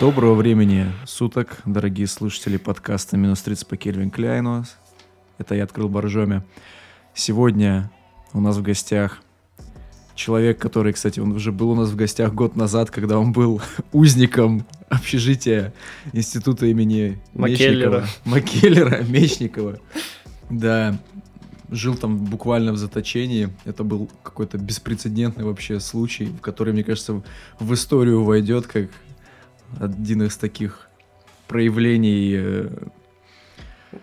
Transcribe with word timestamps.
Доброго 0.00 0.34
времени 0.34 0.86
суток, 1.06 1.58
дорогие 1.64 2.08
слушатели 2.08 2.56
подкаста 2.56 3.16
«Минус 3.16 3.42
30 3.42 3.68
по 3.68 3.76
Кельвин 3.76 4.10
Кляйну». 4.10 4.64
Это 5.38 5.54
я 5.54 5.64
открыл 5.64 5.88
Боржоми. 5.88 6.42
Сегодня 7.14 7.92
у 8.32 8.40
нас 8.40 8.56
в 8.56 8.62
гостях 8.62 9.22
человек, 10.16 10.58
который, 10.58 10.92
кстати, 10.92 11.20
он 11.20 11.32
уже 11.32 11.52
был 11.52 11.70
у 11.70 11.74
нас 11.76 11.90
в 11.90 11.96
гостях 11.96 12.34
год 12.34 12.56
назад, 12.56 12.90
когда 12.90 13.18
он 13.18 13.32
был 13.32 13.62
узником 13.92 14.66
общежития 14.88 15.72
института 16.12 16.66
имени 16.66 17.20
Маккеллера. 17.32 18.00
Мечникова. 18.00 18.06
Маккеллера, 18.24 19.02
Мечникова. 19.04 19.80
Да, 20.50 20.98
жил 21.70 21.94
там 21.94 22.18
буквально 22.18 22.72
в 22.72 22.76
заточении. 22.76 23.48
Это 23.64 23.84
был 23.84 24.10
какой-то 24.22 24.58
беспрецедентный 24.58 25.44
вообще 25.44 25.80
случай, 25.80 26.26
в 26.26 26.40
который, 26.40 26.72
мне 26.72 26.84
кажется, 26.84 27.22
в 27.58 27.74
историю 27.74 28.24
войдет 28.24 28.66
как 28.66 28.88
один 29.80 30.22
из 30.22 30.36
таких 30.36 30.88
проявлений 31.48 32.34
э, 32.36 32.68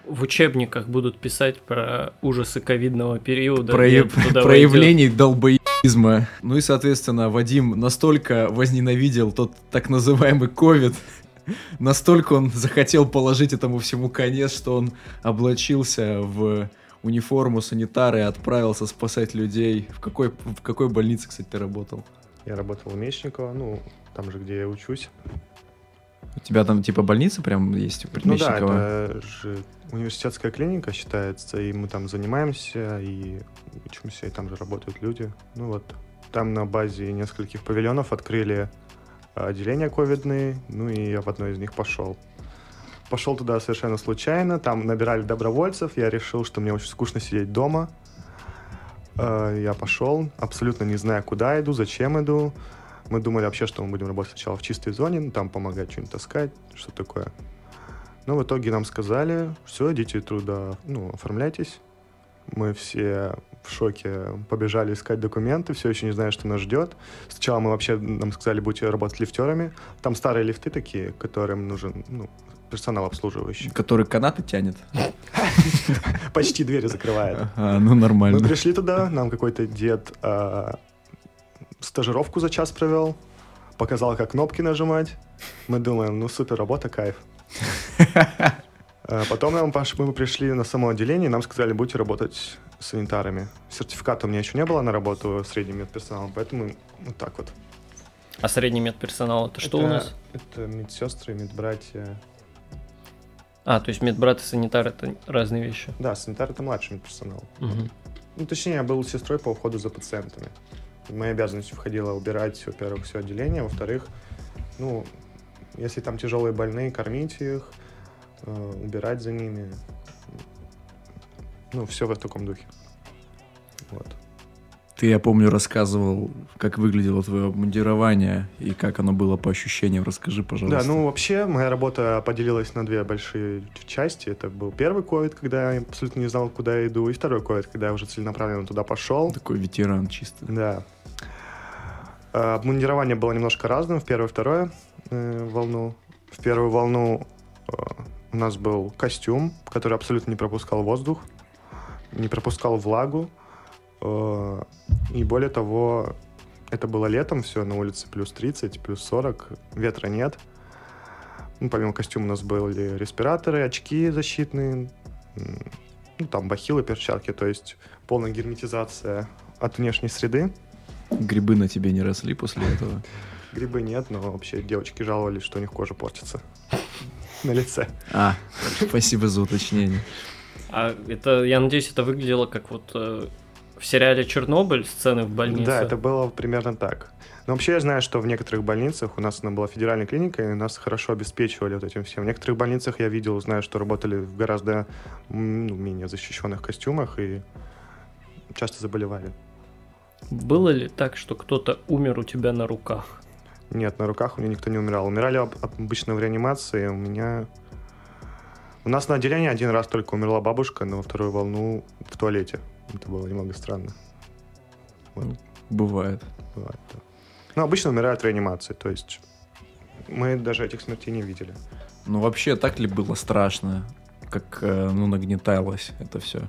В 0.08 0.22
учебниках 0.24 0.88
будут 0.88 1.18
писать 1.20 1.62
про 1.62 2.14
ужасы 2.22 2.60
ковидного 2.60 3.20
периода. 3.20 3.74
Туда 3.74 4.42
проявлений 4.42 5.10
долбоизма. 5.10 6.28
Ну 6.42 6.58
и, 6.58 6.62
соответственно, 6.62 7.30
Вадим 7.30 7.80
настолько 7.80 8.48
возненавидел 8.50 9.32
тот 9.32 9.54
так 9.72 9.90
называемый 9.90 10.50
ковид, 10.50 10.94
настолько 11.80 12.34
он 12.34 12.52
захотел 12.52 13.08
положить 13.08 13.54
этому 13.54 13.80
всему 13.80 14.10
конец, 14.10 14.56
что 14.56 14.78
он 14.78 14.92
облачился 15.24 16.22
в 16.22 16.70
униформу 17.04 17.62
санитара 17.62 18.20
и 18.20 18.22
отправился 18.22 18.86
спасать 18.86 19.34
людей. 19.34 19.88
В 19.92 20.00
какой, 20.00 20.30
в 20.30 20.62
какой 20.62 20.90
больнице, 20.90 21.28
кстати, 21.28 21.48
ты 21.50 21.58
работал? 21.58 22.04
Я 22.46 22.56
работал 22.56 22.94
у 22.94 22.96
Мечникова, 22.96 23.54
ну, 23.54 23.80
там 24.16 24.32
же, 24.32 24.40
где 24.40 24.60
я 24.60 24.68
учусь. 24.68 25.10
У 26.42 26.44
тебя 26.46 26.64
там 26.66 26.82
типа 26.82 27.02
больница 27.04 27.42
прям 27.42 27.74
есть 27.76 28.06
у 28.06 28.10
Ну 28.24 28.38
да, 28.38 28.58
это 28.58 29.22
же 29.22 29.64
университетская 29.92 30.52
клиника 30.52 30.92
считается, 30.92 31.62
и 31.62 31.72
мы 31.74 31.88
там 31.88 32.08
занимаемся, 32.08 33.00
и 33.00 33.42
учимся, 33.86 34.28
и 34.28 34.30
там 34.30 34.50
же 34.50 34.56
работают 34.56 35.02
люди. 35.02 35.32
Ну 35.56 35.68
вот, 35.68 35.84
там 36.32 36.54
на 36.54 36.66
базе 36.66 37.12
нескольких 37.12 37.62
павильонов 37.64 38.14
открыли 38.14 38.70
а, 39.36 39.48
отделения 39.48 39.90
ковидные, 39.90 40.60
ну 40.70 40.90
и 40.90 41.12
я 41.12 41.22
в 41.22 41.28
одно 41.28 41.48
из 41.48 41.58
них 41.58 41.74
пошел. 41.74 42.18
Пошел 43.10 43.36
туда 43.36 43.60
совершенно 43.60 43.98
случайно, 43.98 44.60
там 44.60 44.86
набирали 44.86 45.22
добровольцев, 45.22 45.98
я 45.98 46.10
решил, 46.10 46.46
что 46.46 46.62
мне 46.62 46.74
очень 46.74 46.88
скучно 46.88 47.20
сидеть 47.20 47.52
дома. 47.52 47.90
А, 49.18 49.56
Я 49.56 49.74
пошел, 49.74 50.30
абсолютно 50.38 50.86
не 50.86 50.96
зная, 50.96 51.22
куда 51.22 51.60
иду, 51.60 51.74
зачем 51.74 52.20
иду. 52.22 52.54
Мы 53.12 53.20
думали 53.20 53.44
вообще, 53.44 53.68
что 53.68 53.84
мы 53.84 53.90
будем 53.92 54.08
работать 54.08 54.32
сначала 54.32 54.56
в 54.56 54.62
чистой 54.62 54.94
зоне, 54.94 55.20
ну, 55.20 55.32
там 55.32 55.50
помогать 55.50 55.92
что-нибудь 55.92 56.14
таскать, 56.14 56.52
что 56.76 56.94
такое. 56.94 57.28
Но 58.26 58.38
в 58.38 58.44
итоге 58.44 58.72
нам 58.72 58.86
сказали, 58.86 59.54
все, 59.66 59.92
идите 59.92 60.22
туда, 60.22 60.78
ну, 60.86 61.10
оформляйтесь. 61.14 61.82
Мы 62.56 62.74
все 62.74 63.36
в 63.64 63.72
шоке 63.72 64.28
побежали 64.50 64.94
искать 64.94 65.20
документы, 65.20 65.74
все 65.74 65.90
еще 65.90 66.06
не 66.06 66.14
зная, 66.14 66.32
что 66.32 66.48
нас 66.48 66.62
ждет. 66.62 66.96
Сначала 67.28 67.60
мы 67.60 67.72
вообще, 67.72 67.98
нам 67.98 68.32
сказали, 68.32 68.62
будете 68.62 68.90
работать 68.90 69.20
лифтерами. 69.20 69.74
Там 70.02 70.16
старые 70.16 70.46
лифты 70.46 70.70
такие, 70.70 71.12
которым 71.12 71.68
нужен, 71.68 72.06
ну, 72.08 72.30
персонал 72.70 73.04
обслуживающий. 73.06 73.72
Который 73.72 74.06
канаты 74.06 74.42
тянет? 74.42 74.78
Почти 76.34 76.64
двери 76.64 76.88
закрывает. 76.88 77.40
Ну 77.58 77.94
нормально. 77.94 78.40
Мы 78.40 78.48
пришли 78.48 78.72
туда, 78.72 79.10
нам 79.10 79.30
какой-то 79.30 79.68
дед 79.68 80.14
а, 80.22 80.80
стажировку 81.82 82.40
за 82.40 82.50
час 82.50 82.72
провел, 82.72 83.16
показал, 83.78 84.16
как 84.16 84.32
кнопки 84.32 84.62
нажимать. 84.62 85.18
Мы 85.68 85.80
думаем, 85.80 86.20
ну 86.20 86.30
супер, 86.30 86.56
работа, 86.56 86.90
кайф. 86.90 87.16
А 89.04 89.24
Потом 89.30 89.54
нам 89.54 89.74
мы 89.98 90.14
пришли 90.14 90.54
на 90.54 90.64
само 90.64 90.90
отделение, 90.90 91.30
нам 91.30 91.42
сказали, 91.42 91.74
будете 91.74 91.98
работать 91.98 92.58
с 92.80 92.86
санитарами. 92.86 93.48
Сертификата 93.70 94.26
у 94.26 94.30
меня 94.30 94.40
еще 94.40 94.58
не 94.58 94.66
было 94.66 94.82
на 94.82 94.92
работу 94.92 95.44
средним 95.44 95.80
медперсоналом, 95.80 96.32
поэтому 96.34 96.72
вот 97.00 97.18
так 97.18 97.38
вот. 97.38 97.52
А 98.40 98.48
средний 98.48 98.80
медперсонал 98.80 99.48
это 99.48 99.60
что 99.60 99.80
у 99.80 99.88
нас? 99.88 100.14
Это 100.34 100.66
медсестры, 100.68 101.34
медбратья. 101.34 102.20
А, 103.66 103.80
то 103.80 103.90
есть 103.90 104.02
медбрат 104.02 104.40
и 104.40 104.44
санитар 104.44 104.88
это 104.88 105.16
разные 105.28 105.64
вещи. 105.64 105.94
Да, 106.00 106.16
санитар 106.16 106.50
это 106.50 106.64
младший 106.64 106.96
медперсонал. 106.96 107.44
Мгм. 107.60 107.92
Ну, 108.38 108.46
точнее, 108.46 108.76
я 108.76 108.84
был 108.84 109.04
сестрой 109.04 109.40
по 109.40 109.50
уходу 109.50 109.78
за 109.78 109.90
пациентами. 109.90 110.48
В 111.08 111.16
мои 111.16 111.32
обязанности 111.32 111.74
входило 111.74 112.14
убирать, 112.14 112.66
во-первых, 112.66 113.06
все 113.06 113.20
отделение, 113.20 113.64
во-вторых, 113.64 114.08
ну, 114.80 115.06
если 115.78 116.02
там 116.02 116.18
тяжелые 116.18 116.54
больные, 116.54 116.92
кормить 116.92 117.42
их, 117.42 117.70
э, 118.44 118.74
убирать 118.84 119.22
за 119.22 119.32
ними. 119.32 119.72
Ну, 121.74 121.86
все 121.86 122.06
в 122.06 122.16
таком 122.18 122.46
духе. 122.46 122.66
Вот. 123.92 124.16
Ты, 125.02 125.08
я 125.08 125.18
помню, 125.18 125.50
рассказывал, 125.50 126.30
как 126.60 126.78
выглядело 126.78 127.24
твое 127.24 127.48
обмундирование 127.48 128.48
и 128.60 128.70
как 128.70 129.00
оно 129.00 129.14
было 129.14 129.36
по 129.36 129.50
ощущениям. 129.50 130.04
Расскажи, 130.04 130.44
пожалуйста. 130.44 130.80
Да, 130.80 130.86
ну 130.86 131.06
вообще 131.06 131.48
моя 131.48 131.72
работа 131.72 132.22
поделилась 132.24 132.76
на 132.76 132.86
две 132.86 133.04
большие 133.04 133.64
части. 133.88 134.30
Это 134.30 134.48
был 134.48 134.72
первый 134.72 135.02
ковид, 135.02 135.34
когда 135.34 135.74
я 135.74 135.82
абсолютно 135.82 136.20
не 136.20 136.28
знал, 136.28 136.50
куда 136.50 136.78
я 136.78 136.86
иду, 136.86 137.10
и 137.10 137.14
второй 137.14 137.42
ковид, 137.42 137.66
когда 137.66 137.88
я 137.88 137.94
уже 137.94 138.06
целенаправленно 138.06 138.68
туда 138.68 138.84
пошел. 138.84 139.32
Такой 139.32 139.58
ветеран 139.58 140.06
чисто. 140.06 140.46
Да. 140.46 140.84
А, 142.32 142.54
Обмундирование 142.54 143.16
было 143.16 143.32
немножко 143.32 143.68
разным 143.68 144.02
в 144.02 144.06
первую 144.06 144.28
и 144.28 144.32
вторую 144.32 144.72
э, 145.10 145.48
волну. 145.52 145.96
В 146.32 146.44
первую 146.44 146.70
волну 146.70 147.26
э, 147.70 147.74
у 148.34 148.38
нас 148.38 148.56
был 148.56 148.94
костюм, 148.96 149.52
который 149.68 149.96
абсолютно 149.96 150.30
не 150.30 150.38
пропускал 150.38 150.84
воздух, 150.84 151.22
не 152.12 152.28
пропускал 152.28 152.78
влагу. 152.78 153.32
Э, 154.02 154.64
И 155.14 155.24
более 155.24 155.50
того, 155.50 156.16
это 156.70 156.88
было 156.88 157.06
летом, 157.08 157.44
все 157.44 157.64
на 157.64 157.76
улице 157.76 158.08
плюс 158.10 158.32
30, 158.32 158.80
плюс 158.82 159.04
40, 159.04 159.50
ветра 159.76 160.08
нет. 160.08 160.38
Ну, 161.60 161.70
помимо 161.70 161.94
костюма 161.94 162.26
у 162.26 162.30
нас 162.30 162.42
были 162.42 162.98
респираторы, 162.98 163.62
очки 163.64 164.10
защитные, 164.10 164.90
ну, 166.18 166.28
там 166.28 166.48
бахилы, 166.48 166.82
перчатки, 166.82 167.32
то 167.34 167.46
есть 167.46 167.78
полная 168.08 168.32
герметизация 168.32 169.30
от 169.60 169.78
внешней 169.78 170.10
среды. 170.10 170.52
Грибы 171.12 171.56
на 171.56 171.68
тебе 171.68 171.92
не 171.92 172.02
росли 172.02 172.34
после 172.34 172.64
этого. 172.64 173.02
Грибы 173.54 173.82
нет, 173.82 174.10
но 174.10 174.20
вообще 174.20 174.62
девочки 174.62 175.04
жаловались, 175.04 175.44
что 175.44 175.58
у 175.58 175.62
них 175.62 175.72
кожа 175.72 175.94
портится 175.94 176.42
на 177.44 177.52
лице. 177.52 177.88
А, 178.12 178.36
спасибо 178.88 179.28
за 179.28 179.42
уточнение. 179.42 180.02
А 180.70 180.96
это, 181.08 181.44
я 181.44 181.60
надеюсь, 181.60 181.92
это 181.92 182.04
выглядело 182.04 182.46
как 182.46 182.72
вот 182.72 182.92
э, 182.96 183.28
в 183.82 183.86
сериале 183.86 184.24
Чернобыль 184.26 184.86
сцены 184.86 185.24
в 185.24 185.30
больнице. 185.30 185.66
Да, 185.66 185.82
это 185.82 185.98
было 185.98 186.28
примерно 186.28 186.76
так. 186.76 187.12
Но 187.48 187.54
вообще 187.54 187.74
я 187.74 187.80
знаю, 187.80 188.04
что 188.04 188.20
в 188.20 188.28
некоторых 188.28 188.64
больницах, 188.64 189.18
у 189.18 189.22
нас 189.22 189.40
она 189.42 189.50
была 189.50 189.66
федеральная 189.66 190.06
клиника, 190.06 190.44
и 190.44 190.54
нас 190.54 190.78
хорошо 190.78 191.14
обеспечивали 191.14 191.74
вот 191.74 191.84
этим 191.84 192.04
всем. 192.04 192.24
В 192.24 192.28
некоторых 192.28 192.58
больницах 192.58 193.00
я 193.00 193.10
видел, 193.10 193.42
знаю, 193.42 193.64
что 193.64 193.80
работали 193.80 194.18
в 194.18 194.38
гораздо 194.38 194.86
ну, 195.30 195.74
менее 195.76 196.08
защищенных 196.08 196.62
костюмах 196.62 197.18
и 197.18 197.42
часто 198.54 198.80
заболевали. 198.80 199.32
Было 200.30 200.70
ли 200.70 200.88
так, 200.88 201.18
что 201.18 201.34
кто-то 201.34 201.80
умер 201.88 202.20
у 202.20 202.24
тебя 202.24 202.54
на 202.54 202.68
руках? 202.68 203.20
Нет, 203.72 203.98
на 203.98 204.06
руках 204.06 204.38
у 204.38 204.42
меня 204.42 204.52
никто 204.52 204.70
не 204.70 204.78
умирал. 204.78 205.08
Умирали 205.08 205.38
об- 205.38 205.56
обычно 205.62 206.14
в 206.14 206.20
реанимации. 206.20 206.86
У 206.86 206.96
меня... 206.96 207.48
У 208.86 208.90
нас 208.90 209.08
на 209.08 209.16
отделении 209.16 209.48
один 209.48 209.72
раз 209.72 209.88
только 209.88 210.14
умерла 210.14 210.40
бабушка, 210.40 210.86
но 210.86 210.98
во 210.98 211.04
вторую 211.04 211.32
волну 211.32 211.84
в 212.08 212.16
туалете. 212.18 212.60
Это 212.94 213.10
было 213.10 213.28
немного 213.28 213.54
странно. 213.54 213.92
Бывает. 215.70 216.24
Бывает, 216.56 216.80
да. 216.94 217.00
Но 217.56 217.64
обычно 217.64 217.90
умирают 217.90 218.22
в 218.22 218.26
реанимации, 218.26 218.74
то 218.74 218.90
есть 218.90 219.20
мы 220.08 220.36
даже 220.36 220.66
этих 220.66 220.82
смертей 220.82 221.12
не 221.14 221.22
видели. 221.22 221.54
Ну 222.06 222.20
вообще, 222.20 222.56
так 222.56 222.80
ли 222.80 222.88
было 222.88 223.16
страшно, 223.16 223.86
как 224.30 224.60
э, 224.62 224.90
ну, 224.92 225.08
нагнеталось 225.08 225.92
это 226.00 226.20
все? 226.20 226.48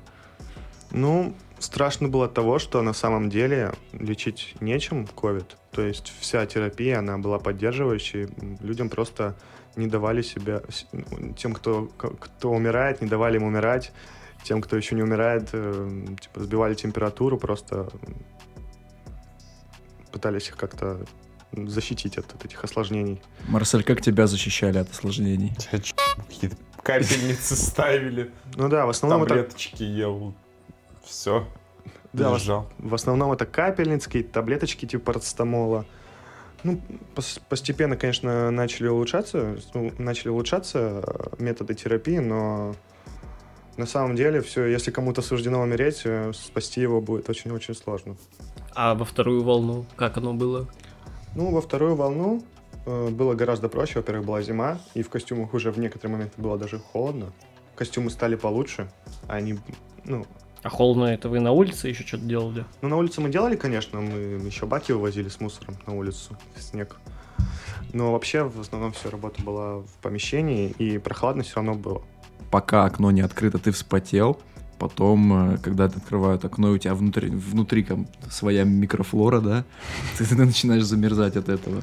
Ну, 0.90 1.34
страшно 1.58 2.08
было 2.08 2.26
от 2.26 2.34
того, 2.34 2.58
что 2.58 2.82
на 2.82 2.92
самом 2.92 3.30
деле 3.30 3.72
лечить 3.92 4.54
нечем 4.60 5.06
COVID. 5.16 5.46
То 5.70 5.82
есть 5.82 6.12
вся 6.20 6.44
терапия, 6.46 6.98
она 6.98 7.18
была 7.18 7.38
поддерживающей. 7.38 8.28
Людям 8.60 8.88
просто 8.88 9.36
не 9.76 9.86
давали 9.86 10.22
себя... 10.22 10.62
ну, 10.92 11.32
Тем, 11.34 11.54
кто, 11.54 11.86
кто 11.96 12.50
умирает, 12.50 13.00
не 13.00 13.08
давали 13.08 13.36
им 13.36 13.44
умирать. 13.44 13.92
Тем, 14.44 14.60
кто 14.60 14.76
еще 14.76 14.94
не 14.94 15.02
умирает, 15.02 15.50
э, 15.52 16.06
типа, 16.20 16.40
сбивали 16.40 16.74
температуру, 16.74 17.38
просто 17.38 17.88
пытались 20.10 20.48
их 20.48 20.56
как-то 20.56 21.04
защитить 21.52 22.18
от, 22.18 22.32
от 22.34 22.44
этих 22.44 22.62
осложнений. 22.64 23.20
Марсель, 23.48 23.84
как 23.84 24.00
тебя 24.00 24.26
защищали 24.26 24.78
от 24.78 24.90
осложнений? 24.90 25.52
Какие-то 25.70 26.56
капельницы 26.82 27.56
ставили, 27.56 28.30
Ну 28.56 28.68
да, 28.68 28.86
в 28.86 28.90
основном 28.90 29.22
это 29.22 29.34
таблеточки 29.34 29.82
ел. 29.82 30.34
Все. 31.04 31.46
Да, 32.12 32.34
лежал. 32.34 32.68
В 32.78 32.94
основном 32.94 33.32
это 33.32 33.46
капельницы, 33.46 34.06
какие-то 34.06 34.32
таблеточки 34.32 34.86
типа 34.86 35.04
парацетамола. 35.12 35.86
Ну, 36.62 36.80
пос- 37.14 37.40
постепенно, 37.48 37.96
конечно, 37.96 38.50
начали 38.50 38.86
улучшаться, 38.86 39.56
ну, 39.74 39.92
начали 39.98 40.28
улучшаться 40.28 41.02
э, 41.04 41.42
методы 41.42 41.74
терапии, 41.74 42.18
но 42.18 42.76
на 43.76 43.86
самом 43.86 44.16
деле 44.16 44.40
все, 44.42 44.66
если 44.66 44.90
кому-то 44.90 45.22
суждено 45.22 45.60
умереть, 45.60 46.02
э, 46.04 46.32
спасти 46.34 46.80
его 46.80 47.00
будет 47.00 47.28
очень-очень 47.30 47.74
сложно. 47.74 48.16
А 48.74 48.94
во 48.94 49.04
вторую 49.04 49.42
волну 49.42 49.86
как 49.96 50.16
оно 50.18 50.34
было? 50.34 50.68
Ну, 51.34 51.50
во 51.50 51.60
вторую 51.60 51.94
волну 51.94 52.42
э, 52.86 53.08
было 53.08 53.34
гораздо 53.34 53.68
проще. 53.68 53.94
Во-первых, 54.00 54.26
была 54.26 54.42
зима, 54.42 54.78
и 54.94 55.02
в 55.02 55.08
костюмах 55.08 55.54
уже 55.54 55.70
в 55.70 55.78
некоторые 55.78 56.12
моменты 56.16 56.40
было 56.40 56.58
даже 56.58 56.78
холодно. 56.78 57.32
Костюмы 57.74 58.10
стали 58.10 58.36
получше, 58.36 58.90
а 59.28 59.36
они, 59.36 59.58
ну, 60.04 60.26
А 60.62 60.68
холодно 60.68 61.04
это 61.06 61.30
вы 61.30 61.40
на 61.40 61.52
улице 61.52 61.88
еще 61.88 62.04
что-то 62.06 62.24
делали? 62.24 62.66
ну, 62.82 62.88
на 62.88 62.96
улице 62.98 63.22
мы 63.22 63.30
делали, 63.30 63.56
конечно, 63.56 64.00
мы 64.00 64.18
еще 64.46 64.66
баки 64.66 64.92
вывозили 64.92 65.28
с 65.28 65.40
мусором 65.40 65.76
на 65.86 65.94
улицу, 65.94 66.36
в 66.54 66.62
снег. 66.62 66.96
Но 67.94 68.12
вообще, 68.12 68.44
в 68.44 68.60
основном, 68.60 68.92
вся 68.92 69.10
работа 69.10 69.42
была 69.42 69.78
в 69.78 69.88
помещении, 70.02 70.68
и 70.70 70.98
прохладно 70.98 71.42
все 71.42 71.56
равно 71.56 71.74
было. 71.74 72.02
Пока 72.52 72.84
окно 72.84 73.10
не 73.10 73.22
открыто, 73.22 73.58
ты 73.58 73.72
вспотел. 73.72 74.38
Потом, 74.78 75.54
э, 75.54 75.58
когда 75.58 75.88
ты 75.88 75.96
открывают 75.96 76.44
окно, 76.44 76.72
и 76.72 76.74
у 76.74 76.78
тебя 76.78 76.94
внутри, 76.94 77.30
внутри 77.30 77.82
там 77.82 78.06
своя 78.30 78.64
микрофлора, 78.64 79.40
да, 79.40 79.64
ты, 80.18 80.26
ты 80.26 80.36
начинаешь 80.36 80.82
замерзать 80.82 81.36
от 81.36 81.48
этого, 81.48 81.82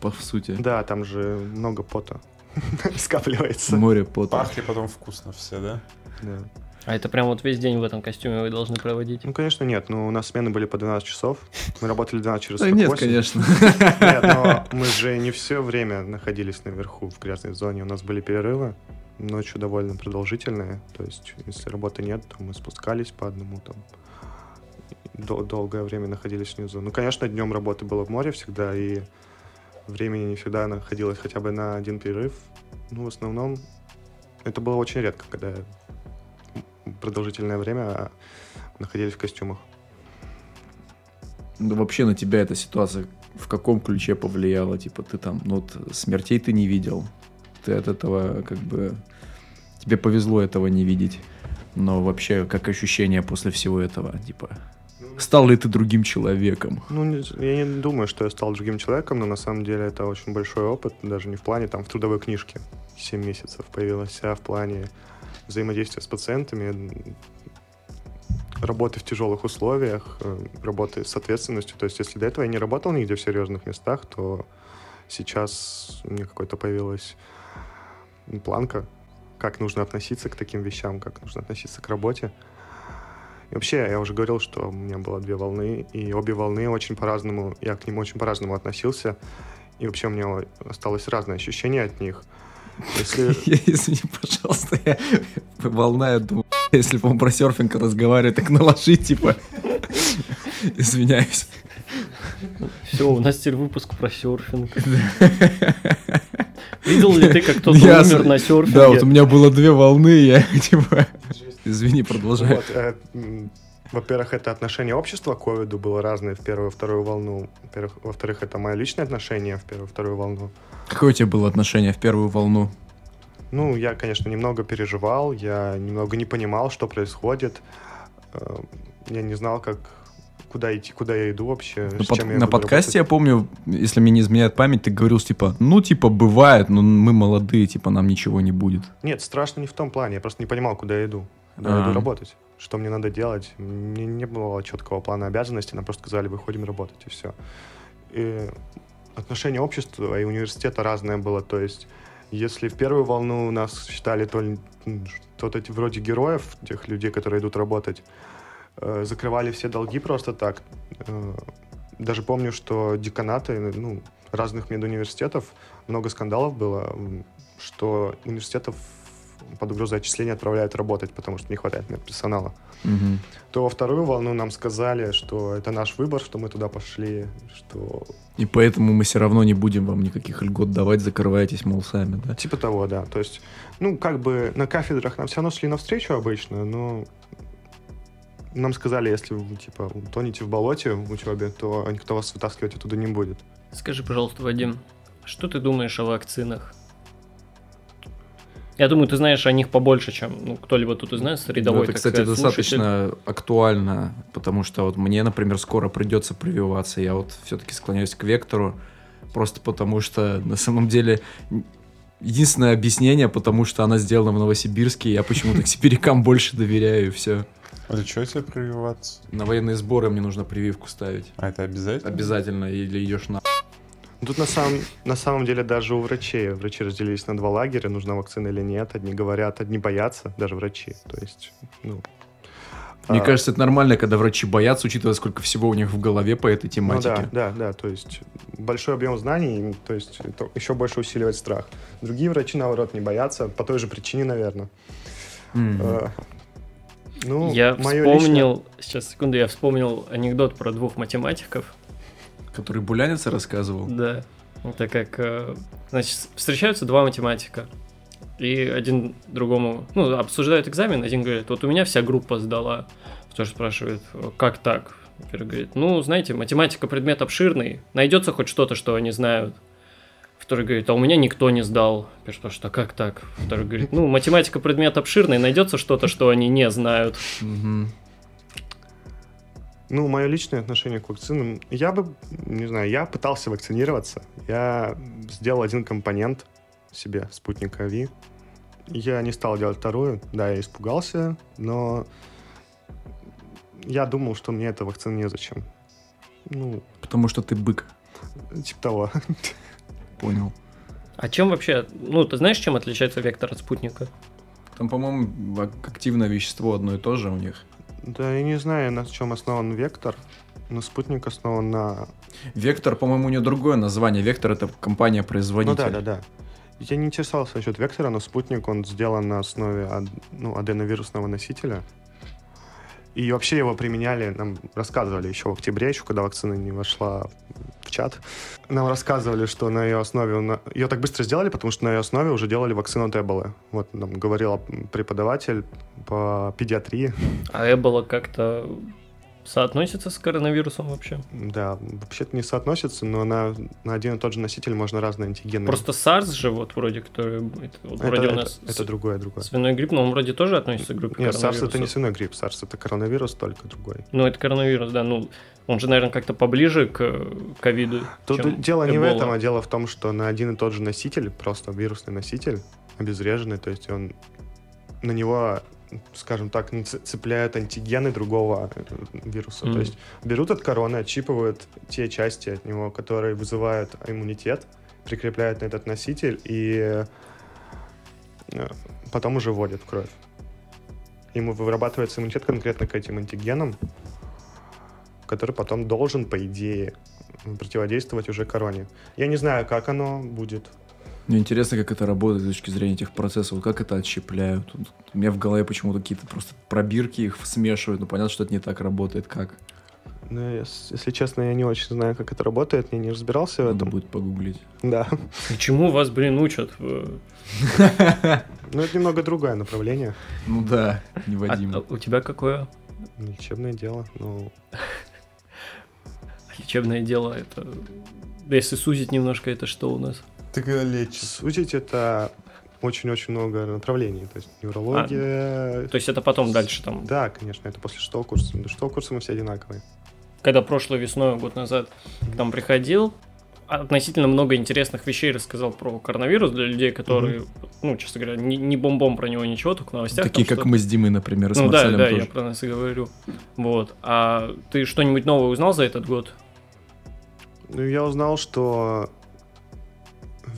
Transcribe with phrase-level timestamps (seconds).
[0.00, 0.56] по сути.
[0.58, 2.20] Да, там же много пота
[2.96, 3.76] скапливается.
[3.76, 4.38] Море пота.
[4.38, 5.80] Пахли потом вкусно все, да?
[6.22, 6.38] Да.
[6.84, 9.22] А это прям вот весь день в этом костюме вы должны проводить?
[9.22, 9.88] Ну, конечно, нет.
[9.88, 11.38] Ну, у нас смены были по 12 часов.
[11.80, 12.88] Мы работали 12 через Да 48.
[12.88, 13.44] нет, конечно.
[14.00, 17.82] Нет, но мы же не все время находились наверху в грязной зоне.
[17.82, 18.74] У нас были перерывы,
[19.18, 20.80] ночью довольно продолжительные.
[20.96, 23.76] То есть, если работы нет, то мы спускались по одному там.
[25.14, 26.80] Дол- долгое время находились внизу.
[26.80, 29.02] Ну, конечно, днем работы было в море всегда, и
[29.86, 32.34] времени не всегда находилось хотя бы на один перерыв.
[32.90, 33.56] Ну, в основном,
[34.44, 35.54] это было очень редко, когда
[37.00, 38.10] продолжительное время
[38.78, 39.58] находились в костюмах.
[41.58, 44.78] Ну, вообще на тебя эта ситуация в каком ключе повлияла?
[44.78, 47.04] Типа ты там, ну вот смертей ты не видел.
[47.64, 48.94] Ты от этого как бы...
[49.80, 51.20] Тебе повезло этого не видеть.
[51.74, 54.18] Но вообще, как ощущение после всего этого?
[54.26, 54.50] Типа,
[55.18, 56.82] стал ли ты другим человеком?
[56.90, 57.04] Ну,
[57.38, 60.64] я не думаю, что я стал другим человеком, но на самом деле это очень большой
[60.64, 62.60] опыт, даже не в плане там в трудовой книжке
[62.96, 64.88] 7 месяцев появилась, а в плане
[65.46, 67.14] взаимодействия с пациентами,
[68.60, 71.76] работы в тяжелых условиях, э, работы с ответственностью.
[71.78, 74.46] То есть, если до этого я не работал нигде в серьезных местах, то
[75.08, 77.16] сейчас меня какой-то появилась
[78.44, 78.86] планка,
[79.38, 82.32] как нужно относиться к таким вещам, как нужно относиться к работе.
[83.50, 86.96] И вообще, я уже говорил, что у меня было две волны, и обе волны очень
[86.96, 89.16] по-разному, я к ним очень по-разному относился.
[89.78, 92.22] И вообще у меня осталось разное ощущение от них.
[92.98, 93.30] Если...
[93.66, 94.98] Извини, пожалуйста, я
[95.58, 99.36] волна, я думаю, если, по про серфинг разговаривать, так наложить, типа.
[100.76, 101.48] Извиняюсь.
[102.84, 104.70] Все, у нас теперь выпуск про серфинг.
[106.84, 108.72] Видел ли ты, как кто-то Я умер на серфинге?
[108.78, 111.06] Да, вот у меня было две волны, я типа...
[111.64, 112.56] Извини, продолжай.
[112.56, 112.94] Вот, э,
[113.92, 117.48] во-первых, это отношение общества к ковиду было разное в первую и вторую волну.
[118.02, 120.50] Во-вторых, это мое личное отношение в первую и вторую волну.
[120.88, 122.70] Какое у тебя было отношение в первую волну?
[123.50, 127.60] Ну, я, конечно, немного переживал, я немного не понимал, что происходит.
[128.34, 128.56] Э,
[129.08, 129.78] Я не знал, как
[130.50, 131.88] куда идти, куда я иду вообще.
[131.92, 133.08] На, под- я на подкасте я работать.
[133.10, 137.66] помню, если мне не изменяет память, ты говорил, типа, ну, типа, бывает, но мы молодые,
[137.66, 138.82] типа, нам ничего не будет.
[139.02, 141.26] Нет, страшно не в том плане, я просто не понимал, куда я иду.
[141.56, 141.84] Куда я А.
[141.84, 142.36] иду работать.
[142.58, 143.54] Что мне надо делать.
[143.58, 147.34] Мне не было четкого плана обязанностей, нам просто сказали, выходим работать, и все.
[148.12, 148.48] И
[149.16, 151.40] отношение общества и университета разное было.
[151.42, 151.86] То есть,
[152.30, 157.56] если в первую волну нас считали то ли эти вроде героев, тех людей, которые идут
[157.56, 158.02] работать,
[158.80, 160.62] э, закрывали все долги просто так.
[161.06, 161.34] Э,
[161.98, 164.00] Даже помню, что деканаты ну,
[164.32, 165.52] разных медуниверситетов,
[165.86, 166.94] много скандалов было,
[167.58, 168.76] что университетов
[169.58, 172.52] под угрозой отчисления отправляют работать, потому что не хватает медперсонала.
[172.84, 173.18] Мгм.
[173.50, 178.06] То во вторую волну нам сказали, что это наш выбор, что мы туда пошли, что
[178.36, 182.34] И поэтому мы все равно не будем вам никаких льгот давать, закрывайтесь, мол, сами, да?
[182.34, 183.04] типа того, да.
[183.06, 183.40] То есть,
[183.80, 187.04] ну, как бы на кафедрах нам все равно шли навстречу обычно, но
[188.54, 192.96] нам сказали, если вы, типа, тонете в болоте в учебе, то никто вас вытаскивать оттуда
[192.96, 193.38] не будет.
[193.72, 194.78] Скажи, пожалуйста, Вадим,
[195.24, 196.74] что ты думаешь о вакцинах?
[198.78, 201.82] Я думаю, ты знаешь о них побольше, чем ну, кто-либо тут из нас, Ну, рядовой,
[201.82, 202.78] это, так кстати, сказать, слушатель.
[202.78, 207.00] достаточно актуально, потому что вот мне, например, скоро придется прививаться.
[207.00, 208.78] Я вот все-таки склоняюсь к вектору,
[209.34, 211.20] просто потому что на самом деле
[212.20, 217.10] единственное объяснение, потому что она сделана в Новосибирске, я почему-то к сибирякам больше доверяю, и
[217.10, 217.46] все.
[217.88, 219.20] А для чего тебе прививаться?
[219.32, 221.32] На военные сборы мне нужно прививку ставить.
[221.36, 222.10] А это обязательно?
[222.10, 223.40] Обязательно, или идешь на...
[224.24, 228.14] Тут на самом, на самом деле даже у врачей, врачи разделились на два лагеря, нужна
[228.14, 228.90] вакцина или нет.
[228.94, 230.94] Одни говорят, одни боятся, даже врачи.
[231.08, 231.52] То есть,
[231.82, 232.02] ну...
[233.08, 236.36] Мне а, кажется, это нормально, когда врачи боятся, учитывая, сколько всего у них в голове
[236.36, 237.28] по этой Ну тематике.
[237.32, 238.20] да, да, да, то есть
[238.58, 241.68] большой объем знаний, то есть это еще больше усиливает страх.
[242.02, 244.68] Другие врачи, наоборот, не боятся, по той же причине, наверное.
[245.54, 246.08] Э,
[247.24, 251.74] Ну, Я вспомнил, сейчас, секунду, я вспомнил анекдот про двух математиков.
[252.54, 253.86] Который Буляница рассказывал.
[253.86, 254.24] Да.
[254.64, 255.54] Это как, э,
[255.90, 257.66] значит, встречаются два математика.
[258.38, 262.86] И один другому, ну, обсуждают экзамен, один говорит, вот у меня вся группа сдала.
[263.30, 264.02] Второй спрашивает,
[264.36, 264.96] как так?
[265.30, 269.54] Первый говорит, ну, знаете, математика предмет обширный, найдется хоть что-то, что они знают.
[270.48, 272.08] Второй говорит, а у меня никто не сдал.
[272.24, 273.20] Первый спрашивает, а как так?
[273.36, 277.18] Второй говорит, ну, математика предмет обширный, найдется что-то, что они не знают.
[279.90, 282.14] Ну, мое личное отношение к вакцинам, я бы,
[282.46, 284.22] не знаю, я пытался вакцинироваться.
[284.46, 284.96] Я
[285.30, 286.46] сделал один компонент
[286.92, 288.08] себе, спутника Ви.
[288.86, 292.06] Я не стал делать вторую, да, я испугался, но
[293.84, 295.62] я думал, что мне эта вакцина незачем.
[296.48, 297.84] Ну, Потому что ты бык.
[298.64, 299.10] типа того.
[300.20, 300.52] Понял.
[301.16, 304.06] А чем вообще, ну, ты знаешь, чем отличается вектор от спутника?
[304.76, 307.64] Там, по-моему, ак- активное вещество одно и то же у них.
[308.04, 310.14] Да, я не знаю, на чем основан вектор,
[310.70, 312.08] но спутник основан на...
[312.54, 314.22] Вектор, по-моему, у него другое название.
[314.22, 315.76] Вектор это Ну компания-производитель.
[315.76, 316.20] да, да, да.
[316.78, 319.88] Я не интересовался насчет вектора, но спутник, он сделан на основе
[320.30, 321.82] ну, аденовирусного носителя.
[323.18, 327.26] И вообще его применяли, нам рассказывали еще в октябре, еще когда вакцина не вошла
[327.82, 328.20] в чат.
[328.68, 330.38] Нам рассказывали, что на ее основе...
[330.38, 333.54] на- Ее так быстро сделали, потому что на ее основе уже делали вакцину от Эболы.
[333.72, 334.60] Вот нам говорил
[334.92, 335.64] преподаватель
[336.06, 337.12] по педиатрии.
[337.52, 338.70] А Эбола как-то
[339.48, 341.20] соотносится с коронавирусом вообще?
[341.32, 345.66] Да, вообще-то не соотносится, но на, на один и тот же носитель можно разные антигены.
[345.66, 347.38] Просто SARS же, вот вроде, который...
[347.38, 349.42] Это, вот это, вроде у это- нас это другое, другое.
[349.42, 352.32] свиной грипп, но он вроде тоже относится к группе Нет, SARS это не свиной грипп,
[352.32, 354.04] SARS это коронавирус, только другой.
[354.12, 355.28] Ну, это коронавирус, да, ну,
[355.66, 357.26] он же, наверное, как-то поближе к
[357.60, 359.16] ковиду, Тут чем дело не в Эбола.
[359.16, 362.60] этом, а дело в том, что на один и тот же носитель, просто вирусный носитель,
[362.98, 364.12] обезвреженный, то есть он
[365.02, 365.60] на него,
[366.14, 368.82] скажем так, не цепляют антигены другого э,
[369.24, 369.66] вируса.
[369.66, 369.74] Мгм.
[369.74, 374.66] То есть берут от короны, отщипывают те части от него, которые вызывают иммунитет,
[375.04, 377.04] прикрепляют на этот носитель и
[378.52, 378.68] э,
[379.12, 380.10] потом уже вводят в кровь.
[381.34, 383.76] Ему вырабатывается иммунитет конкретно к этим антигенам,
[385.26, 386.94] который потом должен, по идее,
[387.58, 388.86] противодействовать уже короне.
[389.16, 390.70] Я не знаю, как оно будет.
[391.28, 394.74] Мне интересно, как это работает с точки зрения этих процессов, вот как это отщепляют.
[395.12, 398.60] У меня в голове почему-то какие-то просто пробирки их смешивают, но понятно, что это не
[398.60, 399.54] так работает, как.
[400.30, 403.66] Ну, ес- если честно, я не очень знаю, как это работает, я не разбирался в
[403.66, 403.90] Надо этом.
[403.90, 404.58] будет погуглить.
[404.82, 405.06] Да.
[405.50, 406.70] И чему вас, блин, учат?
[406.78, 407.18] в-
[408.72, 410.14] Но это немного другое направление.
[410.46, 411.74] Ну да, не А- Вадим.
[411.76, 412.66] а у тебя какое
[413.18, 414.06] Лечебное дело.
[414.18, 414.50] Ну,
[416.58, 417.32] лечебное дело?
[417.34, 417.66] Это,
[418.48, 420.22] если сузить немножко, это что у нас?
[420.52, 421.22] Ты когда лечишь?
[421.22, 422.32] сузить это
[422.80, 424.26] очень-очень много направлений.
[424.26, 425.88] То есть неврология...
[425.88, 428.56] То есть это потом дальше там, Да, конечно, это после шестого курса.
[428.56, 429.82] До шестого курса мы все одинаковые.
[430.42, 431.88] когда прошлой весной, год назад,
[432.20, 433.12] к нам приходил,
[433.66, 437.42] относительно много интересных вещей рассказал про коронавирус для людей, которые,
[437.82, 440.24] ну, честно говоря, не, не бомбом про него ничего, только в новостях.
[440.24, 440.68] Такие, там как что-то.
[440.68, 442.16] мы с Димой, например, с Ну да, да, тоже.
[442.16, 443.08] я про нас и говорю.
[443.56, 443.94] Вот.
[444.02, 446.32] А ты что-нибудь новое узнал за этот год?
[447.68, 449.10] Ну, я узнал, что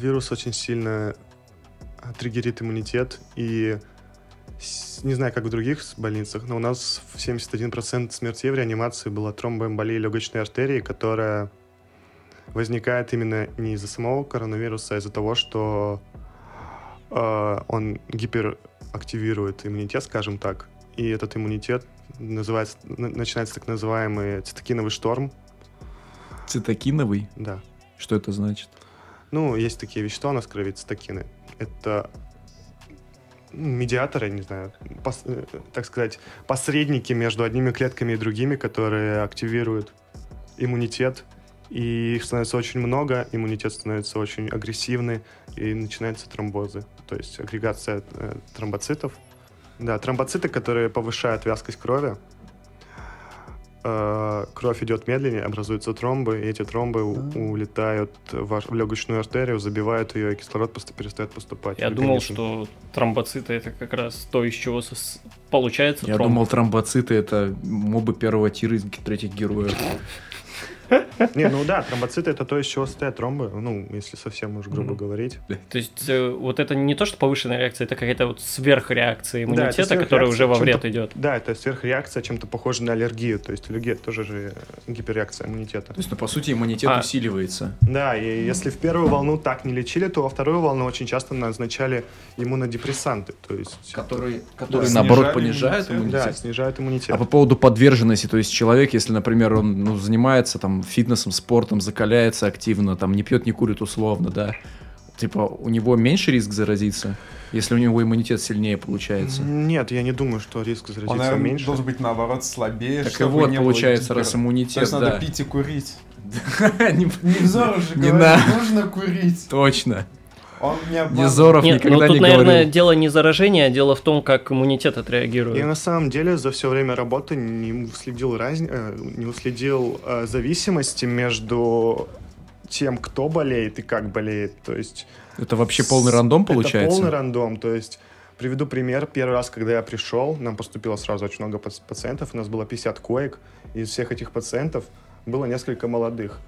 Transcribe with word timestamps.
вирус 0.00 0.32
очень 0.32 0.52
сильно 0.52 1.14
а, 1.98 2.12
триггерит 2.12 2.62
иммунитет, 2.62 3.20
и 3.36 3.78
не 5.02 5.14
знаю, 5.14 5.32
как 5.32 5.44
в 5.44 5.48
других 5.48 5.82
больницах, 5.96 6.44
но 6.46 6.56
у 6.56 6.58
нас 6.58 7.00
в 7.12 7.16
71% 7.16 8.10
смертей 8.10 8.50
в 8.50 8.54
реанимации 8.54 9.08
была 9.08 9.32
тромбоэмболия 9.32 9.98
легочной 9.98 10.42
артерии, 10.42 10.80
которая 10.80 11.50
возникает 12.48 13.12
именно 13.14 13.48
не 13.56 13.74
из-за 13.74 13.86
самого 13.86 14.24
коронавируса, 14.24 14.94
а 14.94 14.98
из-за 14.98 15.10
того, 15.10 15.34
что 15.34 16.02
э, 17.10 17.58
он 17.68 18.00
гиперактивирует 18.08 19.64
иммунитет, 19.64 20.04
скажем 20.04 20.36
так, 20.38 20.68
и 20.96 21.08
этот 21.08 21.36
иммунитет 21.36 21.86
называется, 22.18 22.76
начинается 22.84 23.54
так 23.54 23.66
называемый 23.66 24.42
цитокиновый 24.42 24.90
шторм, 24.90 25.32
Цитокиновый? 26.46 27.28
да. 27.36 27.60
Что 27.96 28.16
это 28.16 28.32
значит? 28.32 28.68
Ну, 29.30 29.56
есть 29.56 29.78
такие 29.78 30.04
вещества 30.04 30.30
у 30.30 30.32
нас 30.32 30.46
в 30.46 30.48
крови, 30.48 30.72
цитокины. 30.72 31.26
Это 31.58 32.10
ну, 33.52 33.68
медиаторы, 33.68 34.30
не 34.30 34.42
знаю, 34.42 34.72
пос- 35.04 35.22
э, 35.24 35.44
так 35.72 35.84
сказать, 35.84 36.18
посредники 36.46 37.12
между 37.12 37.44
одними 37.44 37.70
клетками 37.70 38.12
и 38.12 38.16
другими, 38.16 38.56
которые 38.56 39.22
активируют 39.22 39.92
иммунитет. 40.56 41.24
И 41.68 42.16
их 42.16 42.24
становится 42.24 42.56
очень 42.56 42.80
много, 42.80 43.28
иммунитет 43.30 43.72
становится 43.72 44.18
очень 44.18 44.48
агрессивный, 44.48 45.20
и 45.56 45.72
начинаются 45.72 46.28
тромбозы, 46.28 46.84
то 47.06 47.16
есть 47.16 47.38
агрегация 47.38 48.02
э, 48.14 48.36
тромбоцитов. 48.56 49.12
Да, 49.78 49.98
тромбоциты, 49.98 50.48
которые 50.48 50.90
повышают 50.90 51.46
вязкость 51.46 51.78
крови. 51.78 52.16
Э, 53.82 54.44
кровь 54.52 54.82
идет 54.82 55.08
медленнее, 55.08 55.42
образуются 55.42 55.94
тромбы, 55.94 56.40
и 56.40 56.44
эти 56.44 56.62
тромбы 56.64 57.02
у- 57.02 57.50
улетают 57.52 58.10
в, 58.30 58.60
в 58.60 58.74
легочную 58.74 59.20
артерию, 59.20 59.58
забивают 59.58 60.14
ее, 60.16 60.32
и 60.32 60.36
кислород 60.36 60.72
просто 60.72 60.92
перестает 60.92 61.30
поступать. 61.30 61.78
Я 61.78 61.88
думал, 61.88 62.20
что 62.20 62.68
тромбоциты 62.92 63.54
это 63.54 63.70
как 63.70 63.94
раз 63.94 64.28
то, 64.30 64.44
из 64.44 64.52
чего 64.54 64.80
сос- 64.80 65.20
получается 65.50 66.06
Я 66.06 66.16
тромб. 66.16 66.28
думал, 66.30 66.46
тромбоциты 66.46 67.14
это 67.14 67.56
мобы 67.62 68.12
первого 68.12 68.50
тира 68.50 68.76
из 68.76 68.84
третьих 69.04 69.32
героев. 69.34 69.74
Не, 71.34 71.48
ну 71.48 71.64
да, 71.64 71.82
тромбоциты 71.82 72.30
это 72.30 72.44
то, 72.44 72.58
из 72.58 72.66
чего 72.66 72.86
состоят 72.86 73.16
тромбы, 73.16 73.50
ну, 73.50 73.86
если 73.92 74.16
совсем 74.16 74.56
уж 74.56 74.68
грубо 74.68 74.94
говорить. 74.94 75.38
То 75.68 75.78
есть 75.78 76.08
э, 76.08 76.30
вот 76.30 76.60
это 76.60 76.74
не 76.74 76.94
то, 76.94 77.04
что 77.06 77.16
повышенная 77.16 77.58
реакция, 77.58 77.84
это 77.84 77.94
какая-то 77.94 78.26
вот 78.26 78.40
сверхреакция 78.40 79.44
иммунитета, 79.44 79.96
которая 79.96 80.28
уже 80.28 80.46
во 80.46 80.54
вред 80.54 80.84
идет. 80.84 81.12
Да, 81.14 81.36
это 81.36 81.54
сверхреакция, 81.54 82.22
чем-то 82.22 82.46
похоже 82.46 82.82
на 82.82 82.92
аллергию, 82.92 83.38
то 83.38 83.52
есть 83.52 83.70
аллергия 83.70 83.94
тоже 83.94 84.24
же 84.24 84.52
гиперреакция 84.86 85.46
иммунитета. 85.46 85.92
То 85.92 85.98
есть, 85.98 86.10
ну, 86.10 86.16
по 86.16 86.26
сути, 86.26 86.52
иммунитет 86.52 86.90
А. 86.90 87.00
усиливается. 87.00 87.76
Да, 87.80 88.16
и 88.16 88.44
если 88.44 88.70
в 88.70 88.78
первую 88.78 89.08
волну 89.08 89.38
так 89.38 89.64
не 89.64 89.72
лечили, 89.72 90.08
то 90.08 90.22
во 90.22 90.28
вторую 90.28 90.60
волну 90.60 90.84
очень 90.84 91.06
часто 91.06 91.34
назначали 91.34 92.04
иммунодепрессанты, 92.36 93.34
то 93.46 93.54
есть... 93.54 93.92
Которые, 93.92 94.42
которые, 94.56 94.90
наоборот, 94.90 95.34
понижают 95.34 95.90
иммунитет. 95.90 96.24
Да, 96.24 96.32
снижают 96.32 96.80
иммунитет. 96.80 97.10
А 97.10 97.18
по 97.18 97.24
поводу 97.24 97.56
подверженности, 97.56 98.26
то 98.26 98.36
есть 98.36 98.52
человек, 98.52 98.94
если, 98.94 99.12
например, 99.12 99.54
он 99.54 99.84
ну, 99.84 99.96
занимается 99.96 100.58
там 100.58 100.79
там 100.80 100.88
фитнесом, 100.88 101.32
спортом, 101.32 101.80
закаляется 101.80 102.46
активно, 102.46 102.96
там 102.96 103.12
не 103.14 103.22
пьет, 103.22 103.46
не 103.46 103.52
курит 103.52 103.82
условно, 103.82 104.30
да, 104.30 104.54
типа 105.16 105.40
у 105.40 105.68
него 105.68 105.96
меньше 105.96 106.30
риск 106.30 106.52
заразиться, 106.52 107.16
если 107.52 107.74
у 107.74 107.78
него 107.78 108.02
иммунитет 108.02 108.40
сильнее 108.40 108.76
получается. 108.76 109.42
Нет, 109.42 109.90
я 109.90 110.02
не 110.02 110.12
думаю, 110.12 110.40
что 110.40 110.62
риск 110.62 110.88
заразиться 110.88 111.10
Он, 111.12 111.18
наверное, 111.18 111.42
меньше. 111.44 111.66
должен 111.66 111.84
быть 111.84 112.00
наоборот 112.00 112.44
слабее, 112.44 113.04
Так 113.04 113.12
и 113.12 113.16
чтобы 113.16 113.32
вот, 113.32 113.54
получается, 113.54 114.14
раз 114.14 114.30
То 114.30 114.38
иммунитет, 114.38 114.76
есть 114.82 114.92
надо 114.92 115.06
да. 115.10 115.18
пить 115.18 115.40
и 115.40 115.44
курить. 115.44 115.94
Не- 116.92 117.10
Невзоров 117.22 117.82
же 117.82 117.96
Не 117.96 118.08
говорит, 118.10 118.20
надо. 118.20 118.58
нужно 118.58 118.82
курить. 118.88 119.48
Точно. 119.48 120.06
Он 120.60 120.76
не 120.90 120.98
обманывает. 120.98 121.18
Незоров 121.30 121.64
Нет, 121.64 121.82
ну 121.84 121.90
никогда 121.90 122.06
тут, 122.08 122.14
не 122.16 122.20
наверное, 122.20 122.44
говорил. 122.44 122.70
дело 122.70 122.92
не 122.92 123.08
заражение, 123.08 123.66
а 123.66 123.70
дело 123.70 123.94
в 123.94 124.00
том, 124.00 124.22
как 124.22 124.52
иммунитет 124.52 124.98
отреагирует. 124.98 125.56
Я 125.58 125.66
на 125.66 125.74
самом 125.74 126.10
деле 126.10 126.36
за 126.36 126.50
все 126.50 126.68
время 126.68 126.94
работы 126.94 127.34
не 127.36 127.84
уследил, 127.84 128.36
разни... 128.36 128.68
э, 128.70 128.96
не 129.16 129.24
уследил 129.26 130.00
э, 130.04 130.26
зависимости 130.26 131.06
между 131.06 132.08
тем, 132.68 132.98
кто 132.98 133.28
болеет 133.28 133.78
и 133.78 133.82
как 133.82 134.10
болеет. 134.10 134.52
То 134.62 134.76
есть 134.76 135.06
Это 135.38 135.56
вообще 135.56 135.82
полный 135.82 136.12
рандом 136.12 136.42
Это 136.42 136.52
получается? 136.52 136.90
полный 136.96 137.10
рандом. 137.10 137.56
То 137.56 137.74
есть 137.74 137.98
приведу 138.38 138.66
пример. 138.66 139.06
Первый 139.06 139.32
раз, 139.32 139.48
когда 139.50 139.72
я 139.72 139.82
пришел, 139.82 140.36
нам 140.38 140.56
поступило 140.56 140.96
сразу 140.96 141.24
очень 141.24 141.44
много 141.44 141.58
пац- 141.58 141.80
пациентов. 141.86 142.30
У 142.32 142.36
нас 142.36 142.48
было 142.48 142.66
50 142.66 143.00
коек. 143.00 143.38
Из 143.74 143.88
всех 143.88 144.12
этих 144.12 144.30
пациентов 144.30 144.84
было 145.26 145.46
несколько 145.46 145.88
молодых. 145.88 146.38